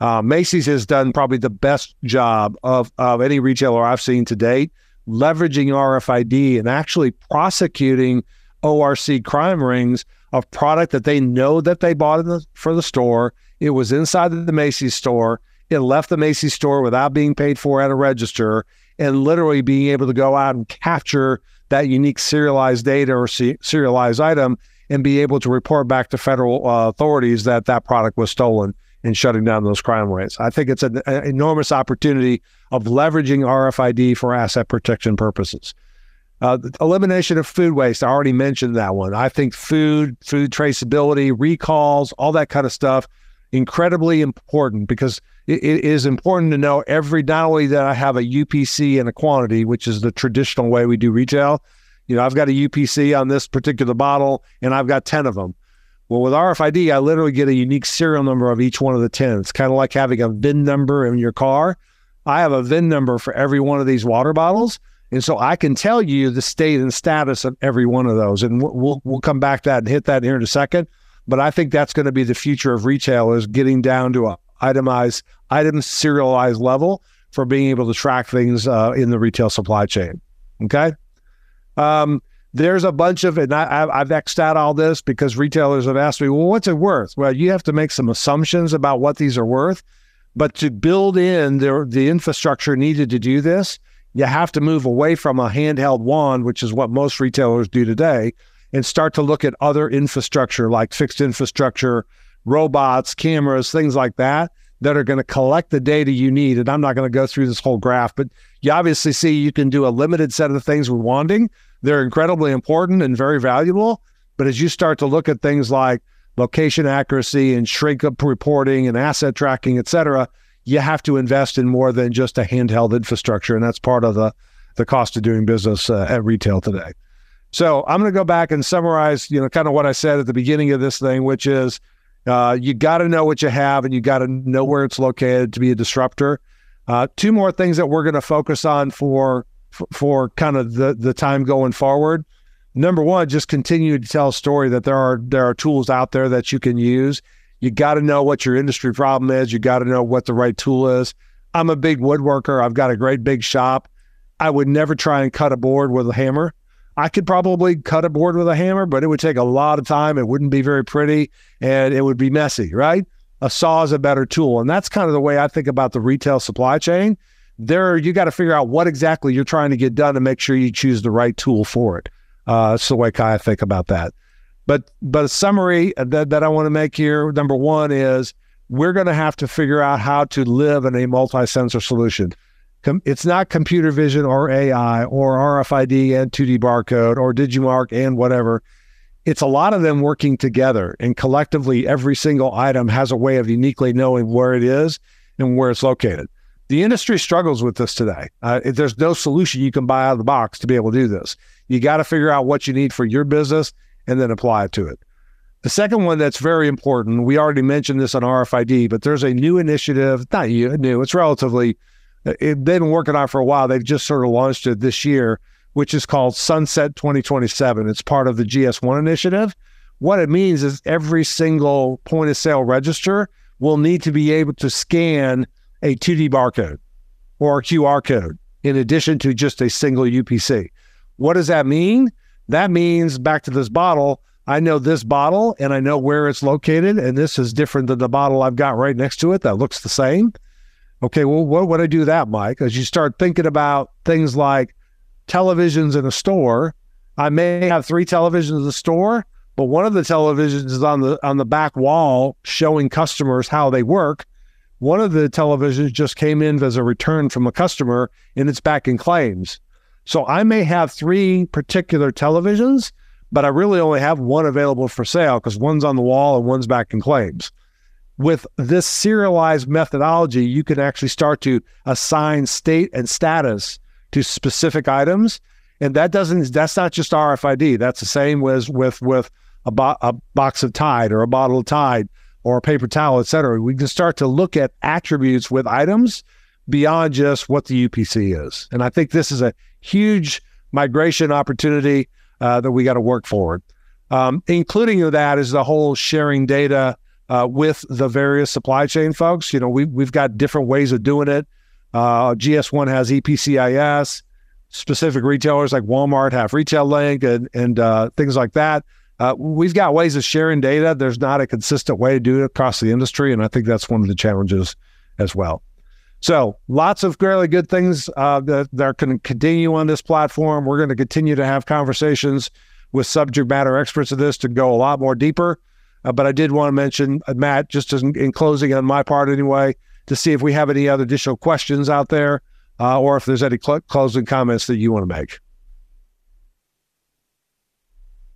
Uh, 0.00 0.20
Macy's 0.20 0.66
has 0.66 0.84
done 0.84 1.12
probably 1.12 1.38
the 1.38 1.50
best 1.50 1.94
job 2.04 2.56
of, 2.64 2.92
of 2.98 3.22
any 3.22 3.38
retailer 3.38 3.84
I've 3.84 4.00
seen 4.00 4.24
to 4.26 4.36
date, 4.36 4.72
leveraging 5.08 5.68
RFID 5.68 6.58
and 6.58 6.68
actually 6.68 7.12
prosecuting 7.12 8.24
ORC 8.62 9.22
crime 9.24 9.62
rings 9.62 10.04
of 10.32 10.50
product 10.50 10.90
that 10.92 11.04
they 11.04 11.20
know 11.20 11.60
that 11.60 11.80
they 11.80 11.94
bought 11.94 12.24
the, 12.24 12.44
for 12.54 12.74
the 12.74 12.82
store. 12.82 13.32
It 13.60 13.70
was 13.70 13.92
inside 13.92 14.30
the 14.30 14.52
Macy's 14.52 14.94
store. 14.94 15.40
It 15.70 15.80
left 15.80 16.08
the 16.08 16.16
Macy's 16.16 16.54
store 16.54 16.82
without 16.82 17.12
being 17.12 17.34
paid 17.34 17.58
for 17.58 17.80
at 17.80 17.90
a 17.90 17.94
register 17.94 18.64
and 18.98 19.24
literally 19.24 19.60
being 19.60 19.88
able 19.88 20.06
to 20.06 20.12
go 20.12 20.36
out 20.36 20.54
and 20.54 20.68
capture 20.68 21.40
that 21.68 21.88
unique 21.88 22.18
serialized 22.18 22.84
data 22.84 23.14
or 23.14 23.26
serialized 23.26 24.20
item 24.20 24.58
and 24.90 25.02
be 25.02 25.20
able 25.20 25.40
to 25.40 25.48
report 25.48 25.88
back 25.88 26.10
to 26.10 26.18
federal 26.18 26.68
uh, 26.68 26.88
authorities 26.88 27.44
that 27.44 27.64
that 27.64 27.84
product 27.84 28.18
was 28.18 28.30
stolen 28.30 28.74
and 29.04 29.16
shutting 29.16 29.44
down 29.44 29.64
those 29.64 29.80
crime 29.80 30.10
rates. 30.10 30.38
I 30.38 30.50
think 30.50 30.68
it's 30.68 30.82
an, 30.82 31.00
an 31.06 31.24
enormous 31.24 31.72
opportunity 31.72 32.42
of 32.70 32.84
leveraging 32.84 33.40
RFID 33.40 34.16
for 34.16 34.34
asset 34.34 34.68
protection 34.68 35.16
purposes. 35.16 35.74
Uh, 36.40 36.58
elimination 36.80 37.38
of 37.38 37.46
food 37.46 37.72
waste. 37.74 38.02
I 38.02 38.08
already 38.08 38.32
mentioned 38.32 38.74
that 38.76 38.94
one. 38.94 39.14
I 39.14 39.28
think 39.28 39.54
food, 39.54 40.16
food 40.24 40.50
traceability, 40.50 41.32
recalls, 41.36 42.12
all 42.12 42.32
that 42.32 42.48
kind 42.48 42.66
of 42.66 42.72
stuff, 42.72 43.06
incredibly 43.52 44.22
important 44.22 44.88
because 44.88 45.20
it, 45.46 45.62
it 45.62 45.84
is 45.84 46.06
important 46.06 46.52
to 46.52 46.58
know 46.58 46.82
every 46.86 47.22
not 47.22 47.46
only 47.46 47.66
that 47.68 47.84
I 47.84 47.94
have 47.94 48.16
a 48.16 48.22
UPC 48.22 48.98
and 48.98 49.08
a 49.08 49.12
quantity, 49.12 49.64
which 49.64 49.86
is 49.86 50.00
the 50.00 50.12
traditional 50.12 50.68
way 50.68 50.86
we 50.86 50.96
do 50.96 51.12
retail. 51.12 51.62
You 52.06 52.16
know, 52.16 52.24
I've 52.24 52.34
got 52.34 52.48
a 52.48 52.52
UPC 52.52 53.18
on 53.18 53.28
this 53.28 53.46
particular 53.46 53.94
bottle, 53.94 54.44
and 54.60 54.74
I've 54.74 54.88
got 54.88 55.04
ten 55.04 55.26
of 55.26 55.34
them. 55.34 55.54
Well, 56.08 56.20
with 56.20 56.34
RFID, 56.34 56.92
I 56.92 56.98
literally 56.98 57.32
get 57.32 57.48
a 57.48 57.54
unique 57.54 57.86
serial 57.86 58.22
number 58.22 58.50
of 58.50 58.60
each 58.60 58.82
one 58.82 58.94
of 58.94 59.00
the 59.00 59.08
10. 59.08 59.38
It's 59.38 59.50
kind 59.50 59.70
of 59.70 59.78
like 59.78 59.94
having 59.94 60.20
a 60.20 60.28
VIN 60.28 60.62
number 60.62 61.06
in 61.06 61.16
your 61.16 61.32
car. 61.32 61.78
I 62.26 62.40
have 62.40 62.52
a 62.52 62.62
VIN 62.62 62.90
number 62.90 63.16
for 63.16 63.32
every 63.32 63.60
one 63.60 63.80
of 63.80 63.86
these 63.86 64.04
water 64.04 64.34
bottles. 64.34 64.78
And 65.10 65.24
so 65.24 65.38
I 65.38 65.56
can 65.56 65.74
tell 65.74 66.02
you 66.02 66.28
the 66.28 66.42
state 66.42 66.80
and 66.80 66.92
status 66.92 67.46
of 67.46 67.56
every 67.62 67.86
one 67.86 68.04
of 68.04 68.16
those. 68.16 68.42
And 68.42 68.62
we'll, 68.62 69.00
we'll 69.04 69.20
come 69.20 69.40
back 69.40 69.62
to 69.62 69.70
that 69.70 69.78
and 69.78 69.88
hit 69.88 70.04
that 70.04 70.22
here 70.22 70.36
in 70.36 70.42
a 70.42 70.46
second. 70.46 70.86
But 71.28 71.40
I 71.40 71.50
think 71.50 71.72
that's 71.72 71.92
going 71.92 72.06
to 72.06 72.12
be 72.12 72.24
the 72.24 72.34
future 72.34 72.74
of 72.74 72.84
retail 72.84 73.32
is 73.32 73.46
getting 73.46 73.82
down 73.82 74.12
to 74.14 74.26
a 74.26 74.38
itemized, 74.60 75.24
item 75.50 75.82
serialized 75.82 76.60
level 76.60 77.02
for 77.30 77.44
being 77.44 77.70
able 77.70 77.86
to 77.86 77.94
track 77.94 78.28
things 78.28 78.68
uh, 78.68 78.92
in 78.92 79.10
the 79.10 79.18
retail 79.18 79.50
supply 79.50 79.86
chain. 79.86 80.20
Okay. 80.62 80.92
Um, 81.76 82.22
there's 82.54 82.84
a 82.84 82.92
bunch 82.92 83.24
of, 83.24 83.38
and 83.38 83.52
I, 83.54 83.88
I've 83.90 84.12
X'd 84.12 84.38
out 84.38 84.56
all 84.56 84.74
this 84.74 85.00
because 85.00 85.36
retailers 85.36 85.86
have 85.86 85.96
asked 85.96 86.20
me, 86.20 86.28
well, 86.28 86.48
what's 86.48 86.68
it 86.68 86.74
worth? 86.76 87.16
Well, 87.16 87.34
you 87.34 87.50
have 87.50 87.62
to 87.64 87.72
make 87.72 87.90
some 87.90 88.08
assumptions 88.08 88.72
about 88.72 89.00
what 89.00 89.16
these 89.16 89.38
are 89.38 89.46
worth. 89.46 89.82
But 90.36 90.54
to 90.56 90.70
build 90.70 91.16
in 91.16 91.58
the, 91.58 91.86
the 91.88 92.08
infrastructure 92.08 92.76
needed 92.76 93.10
to 93.10 93.18
do 93.18 93.40
this, 93.40 93.78
you 94.14 94.24
have 94.24 94.52
to 94.52 94.60
move 94.60 94.84
away 94.84 95.14
from 95.14 95.38
a 95.38 95.48
handheld 95.48 96.00
wand, 96.00 96.44
which 96.44 96.62
is 96.62 96.72
what 96.72 96.90
most 96.90 97.20
retailers 97.20 97.68
do 97.68 97.84
today, 97.84 98.32
and 98.72 98.84
start 98.86 99.14
to 99.14 99.22
look 99.22 99.44
at 99.44 99.54
other 99.60 99.88
infrastructure 99.88 100.70
like 100.70 100.94
fixed 100.94 101.20
infrastructure, 101.20 102.06
robots, 102.44 103.14
cameras, 103.14 103.70
things 103.70 103.94
like 103.94 104.16
that, 104.16 104.50
that 104.80 104.96
are 104.96 105.04
going 105.04 105.18
to 105.18 105.24
collect 105.24 105.70
the 105.70 105.78
data 105.78 106.10
you 106.10 106.30
need. 106.30 106.58
And 106.58 106.68
I'm 106.68 106.80
not 106.80 106.94
going 106.94 107.06
to 107.06 107.18
go 107.18 107.26
through 107.26 107.46
this 107.46 107.60
whole 107.60 107.78
graph, 107.78 108.14
but 108.16 108.28
you 108.62 108.72
obviously 108.72 109.12
see 109.12 109.32
you 109.32 109.52
can 109.52 109.70
do 109.70 109.86
a 109.86 109.90
limited 109.90 110.32
set 110.32 110.50
of 110.50 110.54
the 110.54 110.60
things 110.60 110.90
with 110.90 111.00
wanding. 111.00 111.50
They're 111.82 112.02
incredibly 112.02 112.50
important 112.50 113.02
and 113.02 113.16
very 113.16 113.38
valuable. 113.38 114.02
But 114.36 114.46
as 114.46 114.60
you 114.60 114.68
start 114.68 114.98
to 114.98 115.06
look 115.06 115.28
at 115.28 115.42
things 115.42 115.70
like 115.70 116.02
location 116.36 116.86
accuracy 116.86 117.54
and 117.54 117.68
shrink 117.68 118.02
up 118.02 118.20
reporting 118.22 118.88
and 118.88 118.96
asset 118.96 119.34
tracking, 119.34 119.78
et 119.78 119.86
cetera, 119.86 120.28
you 120.64 120.78
have 120.78 121.02
to 121.02 121.16
invest 121.16 121.58
in 121.58 121.68
more 121.68 121.92
than 121.92 122.12
just 122.12 122.38
a 122.38 122.42
handheld 122.42 122.96
infrastructure. 122.96 123.54
And 123.54 123.62
that's 123.62 123.78
part 123.78 124.04
of 124.04 124.14
the, 124.14 124.32
the 124.76 124.86
cost 124.86 125.16
of 125.16 125.22
doing 125.22 125.44
business 125.44 125.90
uh, 125.90 126.06
at 126.08 126.24
retail 126.24 126.60
today. 126.60 126.92
So 127.52 127.84
I'm 127.86 128.00
going 128.00 128.12
to 128.12 128.18
go 128.18 128.24
back 128.24 128.50
and 128.50 128.64
summarize, 128.64 129.30
you 129.30 129.40
know, 129.40 129.48
kind 129.48 129.68
of 129.68 129.74
what 129.74 129.86
I 129.86 129.92
said 129.92 130.18
at 130.18 130.26
the 130.26 130.32
beginning 130.32 130.72
of 130.72 130.80
this 130.80 130.98
thing, 130.98 131.24
which 131.24 131.46
is 131.46 131.80
uh, 132.26 132.56
you 132.60 132.74
got 132.74 132.98
to 132.98 133.08
know 133.08 133.24
what 133.24 133.42
you 133.42 133.48
have 133.48 133.84
and 133.84 133.92
you 133.92 134.00
got 134.00 134.18
to 134.18 134.26
know 134.26 134.64
where 134.64 134.84
it's 134.84 134.98
located 134.98 135.52
to 135.52 135.60
be 135.60 135.70
a 135.70 135.74
disruptor. 135.74 136.40
Uh, 136.88 137.06
two 137.16 137.30
more 137.30 137.52
things 137.52 137.76
that 137.76 137.86
we're 137.86 138.02
going 138.02 138.14
to 138.14 138.20
focus 138.20 138.64
on 138.64 138.90
for, 138.90 139.46
for 139.92 140.30
kind 140.30 140.56
of 140.56 140.74
the 140.74 140.94
the 140.94 141.14
time 141.14 141.44
going 141.44 141.72
forward. 141.72 142.24
Number 142.74 143.02
one, 143.02 143.28
just 143.28 143.48
continue 143.48 143.98
to 143.98 144.08
tell 144.08 144.28
a 144.28 144.32
story 144.32 144.68
that 144.70 144.84
there 144.84 144.96
are 144.96 145.20
there 145.22 145.44
are 145.44 145.54
tools 145.54 145.90
out 145.90 146.12
there 146.12 146.28
that 146.28 146.52
you 146.52 146.58
can 146.58 146.78
use. 146.78 147.20
You 147.60 147.70
got 147.70 147.94
to 147.94 148.00
know 148.00 148.22
what 148.22 148.44
your 148.44 148.56
industry 148.56 148.92
problem 148.92 149.30
is. 149.30 149.52
You 149.52 149.58
got 149.58 149.80
to 149.80 149.84
know 149.84 150.02
what 150.02 150.24
the 150.24 150.34
right 150.34 150.56
tool 150.56 150.88
is. 150.88 151.14
I'm 151.54 151.70
a 151.70 151.76
big 151.76 151.98
woodworker. 152.00 152.64
I've 152.64 152.74
got 152.74 152.90
a 152.90 152.96
great 152.96 153.22
big 153.22 153.42
shop. 153.42 153.88
I 154.40 154.50
would 154.50 154.68
never 154.68 154.94
try 154.94 155.22
and 155.22 155.32
cut 155.32 155.52
a 155.52 155.56
board 155.56 155.92
with 155.92 156.08
a 156.08 156.14
hammer. 156.14 156.54
I 156.96 157.08
could 157.08 157.26
probably 157.26 157.76
cut 157.76 158.04
a 158.04 158.10
board 158.10 158.36
with 158.36 158.48
a 158.48 158.56
hammer, 158.56 158.86
but 158.86 159.02
it 159.02 159.06
would 159.06 159.20
take 159.20 159.36
a 159.36 159.42
lot 159.42 159.78
of 159.78 159.86
time. 159.86 160.18
It 160.18 160.28
wouldn't 160.28 160.50
be 160.50 160.62
very 160.62 160.84
pretty 160.84 161.30
and 161.60 161.94
it 161.94 162.02
would 162.02 162.18
be 162.18 162.30
messy, 162.30 162.74
right? 162.74 163.06
A 163.40 163.48
saw 163.48 163.82
is 163.82 163.92
a 163.92 163.98
better 163.98 164.26
tool. 164.26 164.60
And 164.60 164.68
that's 164.68 164.88
kind 164.88 165.06
of 165.06 165.12
the 165.12 165.20
way 165.20 165.38
I 165.38 165.48
think 165.48 165.66
about 165.66 165.92
the 165.92 166.00
retail 166.00 166.38
supply 166.38 166.78
chain. 166.78 167.16
There, 167.58 167.96
you 167.96 168.12
got 168.12 168.24
to 168.24 168.30
figure 168.30 168.52
out 168.52 168.68
what 168.68 168.86
exactly 168.86 169.34
you're 169.34 169.44
trying 169.44 169.70
to 169.70 169.76
get 169.76 169.94
done 169.94 170.16
and 170.16 170.24
make 170.24 170.40
sure 170.40 170.56
you 170.56 170.70
choose 170.70 171.02
the 171.02 171.10
right 171.10 171.36
tool 171.36 171.64
for 171.64 171.98
it. 171.98 172.08
Uh, 172.46 172.72
that's 172.72 172.88
the 172.88 172.96
way 172.96 173.10
I 173.18 173.38
think 173.38 173.62
about 173.62 173.86
that. 173.86 174.12
But 174.66 174.90
but 175.00 175.24
a 175.24 175.28
summary 175.28 175.92
that, 175.96 176.30
that 176.30 176.42
I 176.42 176.48
want 176.48 176.66
to 176.66 176.70
make 176.70 176.96
here, 176.96 177.32
number 177.32 177.56
one 177.56 177.90
is 177.90 178.32
we're 178.68 178.92
going 178.92 179.06
to 179.06 179.14
have 179.14 179.36
to 179.36 179.48
figure 179.48 179.82
out 179.82 180.00
how 180.00 180.24
to 180.26 180.44
live 180.44 180.84
in 180.84 180.94
a 180.94 181.06
multi-sensor 181.06 181.80
solution. 181.80 182.32
Com- 182.82 183.02
it's 183.04 183.24
not 183.24 183.48
computer 183.48 183.90
vision 183.90 184.24
or 184.24 184.50
AI 184.50 185.04
or 185.04 185.38
RFID 185.38 186.20
and 186.20 186.32
2D 186.32 186.58
barcode 186.58 187.16
or 187.16 187.32
Digimarc 187.32 187.92
and 187.92 188.16
whatever. 188.16 188.62
It's 189.24 189.40
a 189.40 189.46
lot 189.46 189.72
of 189.72 189.82
them 189.82 190.00
working 190.00 190.36
together 190.36 190.96
and 190.98 191.16
collectively 191.16 191.86
every 191.86 192.16
single 192.16 192.52
item 192.54 192.88
has 192.88 193.12
a 193.12 193.16
way 193.16 193.36
of 193.36 193.48
uniquely 193.48 193.92
knowing 193.92 194.32
where 194.32 194.54
it 194.54 194.64
is 194.64 194.98
and 195.38 195.56
where 195.56 195.70
it's 195.70 195.84
located. 195.84 196.26
The 196.68 196.82
industry 196.82 197.18
struggles 197.18 197.62
with 197.62 197.76
this 197.76 197.94
today. 197.94 198.28
Uh, 198.42 198.60
there's 198.64 198.98
no 198.98 199.14
solution 199.14 199.60
you 199.60 199.70
can 199.70 199.86
buy 199.86 200.06
out 200.06 200.12
of 200.12 200.18
the 200.18 200.24
box 200.24 200.58
to 200.60 200.66
be 200.66 200.74
able 200.74 200.90
to 200.90 200.98
do 200.98 201.06
this. 201.06 201.36
You 201.68 201.78
got 201.78 201.98
to 201.98 202.04
figure 202.04 202.30
out 202.30 202.46
what 202.46 202.66
you 202.66 202.72
need 202.72 202.92
for 202.92 203.04
your 203.04 203.24
business 203.24 203.72
and 204.06 204.20
then 204.20 204.30
apply 204.30 204.64
it 204.64 204.72
to 204.72 204.88
it. 204.88 204.98
The 205.62 205.70
second 205.70 206.04
one 206.04 206.18
that's 206.18 206.38
very 206.38 206.66
important, 206.66 207.22
we 207.22 207.38
already 207.38 207.62
mentioned 207.62 208.00
this 208.00 208.16
on 208.16 208.22
RFID, 208.22 208.90
but 208.90 209.02
there's 209.02 209.22
a 209.22 209.32
new 209.32 209.58
initiative, 209.58 210.26
not 210.32 210.48
new, 210.48 211.00
it's 211.00 211.14
relatively, 211.14 211.76
it, 212.24 212.64
been 212.64 212.90
working 212.90 213.16
on 213.16 213.28
for 213.28 213.40
a 213.40 213.44
while. 213.44 213.68
They've 213.68 213.82
just 213.82 214.06
sort 214.06 214.24
of 214.24 214.30
launched 214.30 214.66
it 214.66 214.80
this 214.80 215.04
year, 215.04 215.40
which 215.72 215.94
is 215.94 216.06
called 216.06 216.36
Sunset 216.36 216.96
2027. 216.96 217.88
It's 217.88 218.02
part 218.02 218.28
of 218.28 218.36
the 218.36 218.44
GS1 218.44 218.98
initiative. 218.98 219.54
What 219.98 220.18
it 220.18 220.28
means 220.28 220.62
is 220.62 220.82
every 220.84 221.24
single 221.24 221.98
point 222.04 222.30
of 222.30 222.36
sale 222.36 222.64
register 222.64 223.28
will 223.60 223.76
need 223.76 224.02
to 224.02 224.12
be 224.12 224.32
able 224.32 224.54
to 224.54 224.68
scan 224.68 225.46
a 225.82 225.94
2D 225.96 226.28
barcode 226.28 226.78
or 227.38 227.58
a 227.58 227.62
QR 227.62 228.02
code 228.02 228.38
in 228.62 228.76
addition 228.76 229.18
to 229.20 229.34
just 229.34 229.60
a 229.60 229.70
single 229.70 230.04
UPC. 230.04 230.68
What 231.16 231.34
does 231.34 231.46
that 231.48 231.66
mean? 231.66 232.10
That 232.48 232.70
means 232.70 233.18
back 233.18 233.42
to 233.44 233.50
this 233.50 233.68
bottle, 233.68 234.20
I 234.46 234.60
know 234.60 234.78
this 234.78 235.04
bottle 235.04 235.54
and 235.60 235.72
I 235.72 235.80
know 235.80 235.98
where 235.98 236.28
it's 236.28 236.42
located, 236.42 236.98
and 236.98 237.16
this 237.16 237.38
is 237.38 237.52
different 237.52 237.86
than 237.86 237.98
the 237.98 238.08
bottle 238.08 238.42
I've 238.42 238.56
got 238.56 238.76
right 238.76 238.96
next 238.96 239.18
to 239.18 239.32
it 239.32 239.42
that 239.42 239.56
looks 239.56 239.80
the 239.80 239.88
same. 239.88 240.32
Okay, 241.02 241.24
well, 241.24 241.44
what 241.44 241.66
would 241.66 241.80
I 241.80 241.86
do 241.86 242.04
that, 242.04 242.28
Mike? 242.28 242.60
As 242.60 242.76
you 242.76 242.84
start 242.84 243.18
thinking 243.18 243.46
about 243.46 243.90
things 244.04 244.36
like 244.36 244.74
televisions 245.26 245.96
in 245.96 246.06
a 246.06 246.12
store, 246.12 246.74
I 247.18 247.28
may 247.28 247.66
have 247.66 247.84
three 247.84 248.04
televisions 248.04 248.58
in 248.58 248.64
the 248.64 248.72
store, 248.72 249.26
but 249.56 249.64
one 249.64 249.84
of 249.84 249.94
the 249.94 250.02
televisions 250.02 250.66
is 250.66 250.82
on 250.82 251.00
the 251.00 251.18
on 251.26 251.38
the 251.38 251.44
back 251.44 251.76
wall 251.76 252.36
showing 252.44 252.88
customers 252.88 253.48
how 253.48 253.68
they 253.68 253.82
work. 253.82 254.26
One 254.78 255.00
of 255.00 255.12
the 255.12 255.28
televisions 255.28 255.92
just 255.92 256.16
came 256.16 256.40
in 256.40 256.62
as 256.62 256.76
a 256.76 256.84
return 256.84 257.28
from 257.28 257.46
a 257.46 257.52
customer 257.52 258.10
and 258.36 258.48
it's 258.48 258.60
back 258.60 258.86
in 258.86 258.96
claims. 258.96 259.60
So 260.04 260.26
I 260.26 260.44
may 260.44 260.64
have 260.64 260.90
three 260.90 261.46
particular 261.46 262.12
televisions, 262.12 262.92
but 263.30 263.44
I 263.44 263.48
really 263.48 263.80
only 263.80 264.00
have 264.00 264.18
one 264.18 264.46
available 264.46 264.88
for 264.88 265.04
sale 265.04 265.38
because 265.38 265.58
one's 265.58 265.84
on 265.84 265.96
the 265.96 266.02
wall 266.02 266.36
and 266.36 266.46
one's 266.46 266.66
back 266.66 266.92
in 266.92 267.00
claims. 267.00 267.50
With 268.22 268.46
this 268.56 268.86
serialized 268.86 269.66
methodology, 269.66 270.44
you 270.44 270.62
can 270.62 270.78
actually 270.78 271.08
start 271.08 271.40
to 271.40 271.60
assign 271.86 272.46
state 272.46 272.88
and 272.92 273.08
status 273.08 273.80
to 274.12 274.22
specific 274.22 274.86
items. 274.86 275.40
And 275.80 275.96
that 275.96 276.12
doesn't, 276.12 276.52
that's 276.52 276.76
not 276.76 276.92
just 276.92 277.10
RFID. 277.10 277.80
That's 277.80 277.98
the 277.98 278.06
same 278.06 278.46
as 278.46 278.70
with, 278.70 279.02
with 279.02 279.28
a, 279.66 279.72
bo- 279.72 279.96
a 280.00 280.12
box 280.34 280.62
of 280.62 280.72
Tide 280.72 281.10
or 281.10 281.22
a 281.22 281.26
bottle 281.26 281.58
of 281.58 281.64
Tide 281.64 282.08
or 282.44 282.58
a 282.58 282.60
paper 282.60 282.86
towel, 282.86 283.18
et 283.18 283.26
cetera. 283.26 283.60
We 283.60 283.74
can 283.74 283.88
start 283.88 284.16
to 284.18 284.28
look 284.28 284.56
at 284.56 284.70
attributes 284.82 285.50
with 285.50 285.66
items 285.66 286.22
beyond 286.68 287.14
just 287.14 287.48
what 287.48 287.64
the 287.64 287.88
UPC 287.88 288.40
is. 288.46 288.68
And 288.70 288.84
I 288.84 288.88
think 288.88 289.10
this 289.10 289.32
is 289.32 289.42
a 289.42 289.52
huge 289.80 290.40
migration 290.70 291.32
opportunity 291.32 292.08
uh, 292.40 292.60
that 292.60 292.70
we 292.70 292.84
got 292.84 292.94
to 292.94 293.00
work 293.00 293.26
forward. 293.26 293.62
Um, 294.12 294.44
including 294.46 295.10
that 295.10 295.38
is 295.38 295.50
the 295.50 295.64
whole 295.64 295.96
sharing 295.96 296.46
data 296.46 296.96
uh, 297.28 297.46
with 297.50 297.84
the 297.88 298.08
various 298.08 298.50
supply 298.50 298.86
chain 298.86 299.12
folks. 299.12 299.52
You 299.52 299.60
know, 299.60 299.68
we, 299.68 299.84
we've 299.84 300.12
got 300.12 300.36
different 300.36 300.68
ways 300.68 300.92
of 300.92 301.02
doing 301.02 301.28
it. 301.28 301.46
Uh, 301.94 302.34
GS1 302.34 302.88
has 302.88 303.10
EPCIS. 303.10 304.22
Specific 304.68 305.22
retailers 305.22 305.72
like 305.72 305.82
Walmart 305.82 306.32
have 306.32 306.54
Retail 306.54 306.86
Link 306.86 307.22
and, 307.22 307.48
and 307.52 307.78
uh, 307.78 308.10
things 308.16 308.36
like 308.36 308.52
that. 308.54 308.84
Uh, 309.18 309.34
we've 309.38 309.74
got 309.74 309.94
ways 309.94 310.16
of 310.16 310.24
sharing 310.24 310.60
data. 310.60 310.94
There's 310.98 311.20
not 311.20 311.40
a 311.40 311.46
consistent 311.46 311.98
way 311.98 312.14
to 312.14 312.20
do 312.20 312.40
it 312.40 312.44
across 312.44 312.80
the 312.80 312.90
industry. 312.90 313.32
And 313.32 313.44
I 313.44 313.48
think 313.48 313.66
that's 313.66 313.88
one 313.88 314.00
of 314.00 314.08
the 314.08 314.14
challenges 314.14 314.74
as 315.18 315.34
well. 315.34 315.62
So 316.20 316.56
lots 316.68 317.02
of 317.02 317.16
really 317.20 317.48
good 317.48 317.68
things 317.68 318.08
uh, 318.16 318.40
that, 318.40 318.68
that 318.72 318.84
are 318.84 318.92
going 318.94 319.18
to 319.18 319.22
continue 319.22 319.74
on 319.74 319.88
this 319.88 320.00
platform. 320.00 320.64
We're 320.64 320.78
going 320.78 320.88
to 320.88 320.96
continue 320.96 321.34
to 321.34 321.44
have 321.44 321.66
conversations 321.66 322.50
with 322.92 323.06
subject 323.06 323.48
matter 323.50 323.76
experts 323.76 324.12
of 324.12 324.18
this 324.18 324.38
to 324.38 324.48
go 324.48 324.72
a 324.72 324.76
lot 324.76 325.00
more 325.00 325.14
deeper. 325.14 325.58
Uh, 326.04 326.12
but 326.12 326.26
I 326.26 326.32
did 326.32 326.52
want 326.52 326.68
to 326.68 326.72
mention, 326.72 327.20
uh, 327.26 327.34
Matt, 327.34 327.68
just 327.68 327.92
in, 327.92 328.16
in, 328.18 328.32
closing 328.32 328.74
on 328.74 328.84
my 328.84 329.02
part 329.02 329.28
anyway, 329.28 329.76
to 330.06 330.16
see 330.16 330.32
if 330.32 330.42
we 330.42 330.52
have 330.52 330.68
any 330.68 330.88
other 330.88 331.04
additional 331.04 331.36
questions 331.36 331.88
out 331.88 332.08
there 332.08 332.42
uh, 332.80 333.00
or 333.00 333.16
if 333.16 333.24
there's 333.24 333.42
any 333.42 333.58
cl- 333.62 333.80
closing 333.82 334.24
comments 334.24 334.66
that 334.66 334.76
you 334.76 334.92
want 334.92 335.08
to 335.08 335.14
make. 335.14 335.38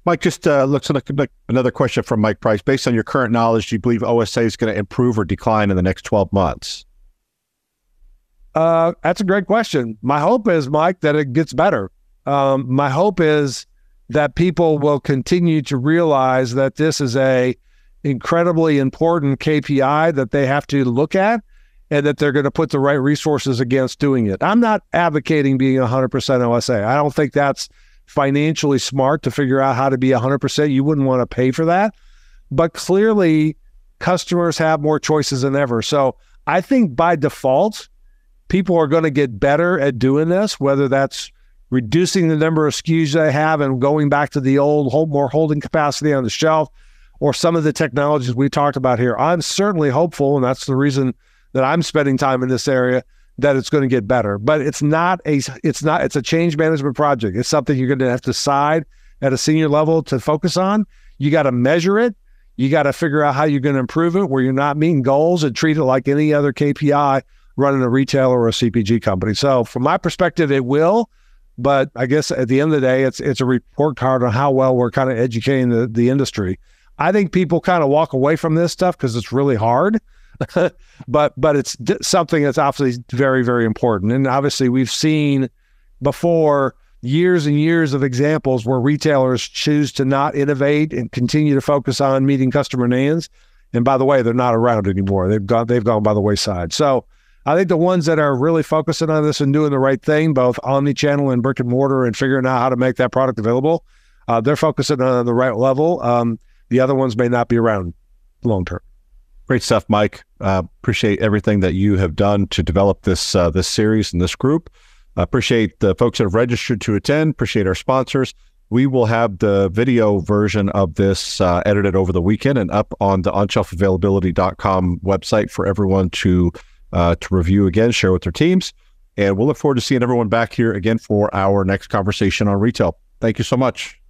Mike, 0.04 0.20
just 0.20 0.46
uh, 0.46 0.64
looks 0.64 0.88
like 0.88 1.10
another 1.48 1.72
question 1.72 2.04
from 2.04 2.20
Mike 2.20 2.40
Price. 2.40 2.62
Based 2.62 2.86
on 2.86 2.94
your 2.94 3.02
current 3.02 3.32
knowledge, 3.32 3.68
do 3.68 3.74
you 3.74 3.80
believe 3.80 4.04
OSA 4.04 4.42
is 4.42 4.56
going 4.56 4.72
to 4.72 4.78
improve 4.78 5.18
or 5.18 5.24
decline 5.24 5.68
in 5.68 5.74
the 5.76 5.82
next 5.82 6.02
12 6.02 6.32
months? 6.32 6.86
Uh, 8.54 8.92
that's 9.02 9.20
a 9.20 9.24
great 9.24 9.46
question. 9.46 9.98
My 10.02 10.20
hope 10.20 10.46
is, 10.46 10.70
Mike, 10.70 11.00
that 11.00 11.16
it 11.16 11.32
gets 11.32 11.52
better. 11.52 11.90
Um, 12.24 12.72
my 12.72 12.88
hope 12.88 13.18
is 13.18 13.66
that 14.08 14.34
people 14.34 14.78
will 14.78 15.00
continue 15.00 15.62
to 15.62 15.76
realize 15.76 16.54
that 16.54 16.76
this 16.76 17.00
is 17.00 17.16
a 17.16 17.56
incredibly 18.04 18.78
important 18.78 19.40
KPI 19.40 20.14
that 20.14 20.30
they 20.30 20.46
have 20.46 20.66
to 20.68 20.84
look 20.84 21.14
at, 21.14 21.42
and 21.90 22.06
that 22.06 22.18
they're 22.18 22.32
going 22.32 22.44
to 22.44 22.50
put 22.50 22.70
the 22.70 22.78
right 22.80 22.94
resources 22.94 23.60
against 23.60 23.98
doing 23.98 24.26
it. 24.26 24.42
I'm 24.42 24.60
not 24.60 24.82
advocating 24.92 25.58
being 25.58 25.78
100% 25.78 26.40
OSA. 26.40 26.84
I 26.84 26.94
don't 26.94 27.14
think 27.14 27.32
that's 27.32 27.68
financially 28.06 28.78
smart 28.78 29.22
to 29.22 29.30
figure 29.30 29.60
out 29.60 29.76
how 29.76 29.88
to 29.88 29.98
be 29.98 30.10
100%. 30.10 30.70
You 30.70 30.84
wouldn't 30.84 31.06
want 31.06 31.20
to 31.20 31.26
pay 31.26 31.50
for 31.50 31.64
that. 31.64 31.94
But 32.50 32.74
clearly, 32.74 33.56
customers 33.98 34.58
have 34.58 34.80
more 34.80 35.00
choices 35.00 35.42
than 35.42 35.56
ever. 35.56 35.82
So 35.82 36.16
I 36.46 36.60
think 36.60 36.94
by 36.94 37.16
default, 37.16 37.88
people 38.48 38.76
are 38.76 38.86
going 38.86 39.02
to 39.02 39.10
get 39.10 39.40
better 39.40 39.80
at 39.80 39.98
doing 39.98 40.28
this, 40.28 40.60
whether 40.60 40.88
that's 40.88 41.32
reducing 41.70 42.28
the 42.28 42.36
number 42.36 42.66
of 42.66 42.74
SKUs 42.74 43.12
they 43.12 43.32
have 43.32 43.60
and 43.60 43.80
going 43.80 44.08
back 44.08 44.30
to 44.30 44.40
the 44.40 44.58
old 44.58 44.92
hold 44.92 45.10
more 45.10 45.28
holding 45.28 45.60
capacity 45.60 46.12
on 46.12 46.24
the 46.24 46.30
shelf 46.30 46.68
or 47.20 47.32
some 47.32 47.56
of 47.56 47.64
the 47.64 47.72
technologies 47.72 48.34
we 48.34 48.48
talked 48.48 48.76
about 48.76 48.98
here. 48.98 49.16
I'm 49.16 49.42
certainly 49.42 49.90
hopeful, 49.90 50.36
and 50.36 50.44
that's 50.44 50.66
the 50.66 50.76
reason 50.76 51.14
that 51.52 51.64
I'm 51.64 51.82
spending 51.82 52.16
time 52.16 52.42
in 52.42 52.48
this 52.48 52.68
area 52.68 53.02
that 53.38 53.56
it's 53.56 53.70
going 53.70 53.82
to 53.82 53.88
get 53.88 54.06
better. 54.06 54.38
But 54.38 54.60
it's 54.60 54.82
not 54.82 55.20
a 55.26 55.40
it's 55.62 55.82
not 55.82 56.02
it's 56.02 56.16
a 56.16 56.22
change 56.22 56.56
management 56.56 56.96
project. 56.96 57.36
It's 57.36 57.48
something 57.48 57.76
you're 57.76 57.88
going 57.88 57.98
to 57.98 58.10
have 58.10 58.22
to 58.22 58.30
decide 58.30 58.84
at 59.22 59.32
a 59.32 59.38
senior 59.38 59.68
level 59.68 60.02
to 60.04 60.20
focus 60.20 60.56
on. 60.56 60.86
You 61.18 61.30
got 61.30 61.44
to 61.44 61.52
measure 61.52 61.98
it. 61.98 62.14
You 62.56 62.70
got 62.70 62.84
to 62.84 62.92
figure 62.92 63.22
out 63.22 63.34
how 63.34 63.44
you're 63.44 63.60
going 63.60 63.74
to 63.74 63.80
improve 63.80 64.16
it 64.16 64.30
where 64.30 64.42
you're 64.42 64.52
not 64.52 64.76
meeting 64.76 65.02
goals 65.02 65.44
and 65.44 65.54
treat 65.54 65.76
it 65.76 65.84
like 65.84 66.08
any 66.08 66.32
other 66.32 66.52
KPI 66.52 67.22
running 67.56 67.82
a 67.82 67.88
retailer 67.88 68.38
or 68.38 68.48
a 68.48 68.52
CPG 68.52 69.02
company. 69.02 69.34
So 69.34 69.64
from 69.64 69.82
my 69.82 69.98
perspective, 69.98 70.50
it 70.50 70.64
will. 70.64 71.10
But 71.58 71.90
I 71.96 72.06
guess 72.06 72.30
at 72.30 72.48
the 72.48 72.60
end 72.60 72.74
of 72.74 72.80
the 72.80 72.86
day, 72.86 73.04
it's 73.04 73.20
it's 73.20 73.40
a 73.40 73.46
report 73.46 73.96
card 73.96 74.22
on 74.22 74.32
how 74.32 74.50
well 74.50 74.76
we're 74.76 74.90
kind 74.90 75.10
of 75.10 75.18
educating 75.18 75.70
the, 75.70 75.86
the 75.86 76.10
industry. 76.10 76.58
I 76.98 77.12
think 77.12 77.32
people 77.32 77.60
kind 77.60 77.82
of 77.82 77.88
walk 77.88 78.12
away 78.12 78.36
from 78.36 78.54
this 78.54 78.72
stuff 78.72 78.96
because 78.96 79.16
it's 79.16 79.32
really 79.32 79.56
hard. 79.56 80.00
but 81.08 81.32
but 81.36 81.56
it's 81.56 81.76
something 82.02 82.42
that's 82.42 82.58
obviously 82.58 83.02
very 83.10 83.42
very 83.42 83.64
important. 83.64 84.12
And 84.12 84.26
obviously 84.26 84.68
we've 84.68 84.90
seen 84.90 85.48
before 86.02 86.74
years 87.02 87.46
and 87.46 87.58
years 87.58 87.94
of 87.94 88.02
examples 88.02 88.66
where 88.66 88.80
retailers 88.80 89.42
choose 89.42 89.92
to 89.92 90.04
not 90.04 90.34
innovate 90.34 90.92
and 90.92 91.10
continue 91.12 91.54
to 91.54 91.60
focus 91.60 92.00
on 92.00 92.26
meeting 92.26 92.50
customer 92.50 92.88
needs. 92.88 93.30
And 93.72 93.84
by 93.84 93.96
the 93.96 94.04
way, 94.04 94.22
they're 94.22 94.34
not 94.34 94.54
around 94.54 94.86
anymore. 94.88 95.28
They've 95.28 95.44
gone 95.44 95.66
they've 95.66 95.84
gone 95.84 96.02
by 96.02 96.12
the 96.12 96.20
wayside. 96.20 96.72
So 96.72 97.04
I 97.46 97.54
think 97.54 97.68
the 97.68 97.76
ones 97.76 98.06
that 98.06 98.18
are 98.18 98.36
really 98.36 98.64
focusing 98.64 99.08
on 99.08 99.22
this 99.22 99.40
and 99.40 99.52
doing 99.52 99.70
the 99.70 99.78
right 99.78 100.02
thing, 100.02 100.34
both 100.34 100.58
omni-channel 100.64 101.30
and 101.30 101.42
brick 101.42 101.60
and 101.60 101.68
mortar, 101.68 102.04
and 102.04 102.16
figuring 102.16 102.44
out 102.44 102.58
how 102.58 102.68
to 102.68 102.76
make 102.76 102.96
that 102.96 103.12
product 103.12 103.38
available, 103.38 103.84
uh, 104.26 104.40
they're 104.40 104.56
focusing 104.56 105.00
on 105.00 105.24
the 105.24 105.32
right 105.32 105.56
level. 105.56 106.02
Um, 106.02 106.40
the 106.70 106.80
other 106.80 106.94
ones 106.94 107.16
may 107.16 107.28
not 107.28 107.48
be 107.48 107.56
around 107.56 107.94
long 108.42 108.64
term. 108.64 108.80
Great 109.46 109.62
stuff, 109.62 109.84
Mike. 109.88 110.24
Uh, 110.40 110.64
appreciate 110.82 111.20
everything 111.20 111.60
that 111.60 111.74
you 111.74 111.96
have 111.96 112.16
done 112.16 112.48
to 112.48 112.64
develop 112.64 113.02
this 113.02 113.36
uh, 113.36 113.48
this 113.48 113.68
series 113.68 114.12
and 114.12 114.20
this 114.20 114.34
group. 114.34 114.68
Appreciate 115.16 115.78
the 115.78 115.94
folks 115.94 116.18
that 116.18 116.24
have 116.24 116.34
registered 116.34 116.80
to 116.80 116.96
attend. 116.96 117.30
Appreciate 117.30 117.68
our 117.68 117.76
sponsors. 117.76 118.34
We 118.70 118.88
will 118.88 119.06
have 119.06 119.38
the 119.38 119.68
video 119.68 120.18
version 120.18 120.68
of 120.70 120.96
this 120.96 121.40
uh, 121.40 121.62
edited 121.64 121.94
over 121.94 122.10
the 122.12 122.20
weekend 122.20 122.58
and 122.58 122.72
up 122.72 122.92
on 123.00 123.22
the 123.22 123.30
onshelfavailability.com 123.30 124.98
website 125.04 125.50
for 125.52 125.64
everyone 125.64 126.10
to 126.10 126.50
uh, 126.92 127.14
to 127.20 127.34
review 127.34 127.66
again, 127.66 127.90
share 127.90 128.12
with 128.12 128.22
their 128.22 128.32
teams. 128.32 128.72
And 129.16 129.36
we'll 129.36 129.46
look 129.46 129.56
forward 129.56 129.76
to 129.76 129.80
seeing 129.80 130.02
everyone 130.02 130.28
back 130.28 130.52
here 130.52 130.72
again 130.72 130.98
for 130.98 131.34
our 131.34 131.64
next 131.64 131.86
conversation 131.88 132.48
on 132.48 132.60
retail. 132.60 132.98
Thank 133.20 133.38
you 133.38 133.44
so 133.44 133.56
much. 133.56 134.00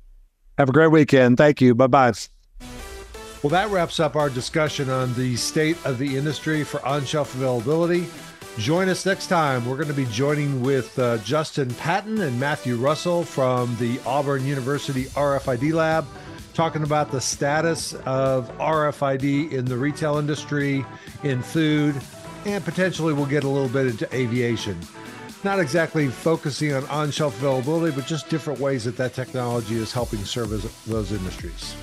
Have 0.59 0.68
a 0.68 0.72
great 0.72 0.91
weekend. 0.91 1.37
Thank 1.37 1.61
you. 1.61 1.74
Bye 1.74 1.87
bye. 1.87 2.12
Well, 3.43 3.51
that 3.51 3.70
wraps 3.70 4.01
up 4.01 4.16
our 4.16 4.31
discussion 4.31 4.91
on 4.91 5.14
the 5.14 5.37
state 5.37 5.77
of 5.85 5.99
the 5.99 6.16
industry 6.16 6.64
for 6.64 6.85
on 6.85 7.05
shelf 7.05 7.35
availability. 7.35 8.07
Join 8.59 8.89
us 8.89 9.05
next 9.05 9.27
time. 9.27 9.66
We're 9.66 9.77
going 9.77 9.89
to 9.89 9.95
be 9.95 10.07
joining 10.07 10.62
with 10.62 10.99
uh, 10.99 11.18
Justin 11.18 11.72
Patton 11.74 12.22
and 12.22 12.41
Matthew 12.41 12.77
Russell 12.77 13.22
from 13.22 13.77
the 13.77 14.01
Auburn 14.07 14.47
University 14.47 15.05
RFID 15.05 15.74
Lab, 15.74 16.07
talking 16.55 16.83
about 16.83 17.11
the 17.12 17.20
status 17.20 17.93
of 18.07 18.51
RFID 18.57 19.53
in 19.53 19.66
the 19.66 19.77
retail 19.77 20.16
industry, 20.16 20.87
in 21.22 21.43
food, 21.43 21.95
and 22.47 22.65
potentially 22.65 23.13
we'll 23.13 23.27
get 23.27 23.45
a 23.45 23.49
little 23.49 23.69
bit 23.69 23.87
into 23.87 24.15
aviation. 24.15 24.79
Not 25.45 25.59
exactly 25.59 26.09
focusing 26.09 26.73
on 26.73 26.87
on 26.87 27.11
shelf 27.11 27.37
availability, 27.39 27.95
but 27.95 28.07
just 28.07 28.29
different 28.29 28.61
ways 28.61 28.85
that 28.85 28.97
that 28.97 29.15
technology 29.15 29.77
is 29.77 29.93
helping 29.93 30.25
serve 30.25 30.51
those 30.87 31.13
industries. 31.13 31.77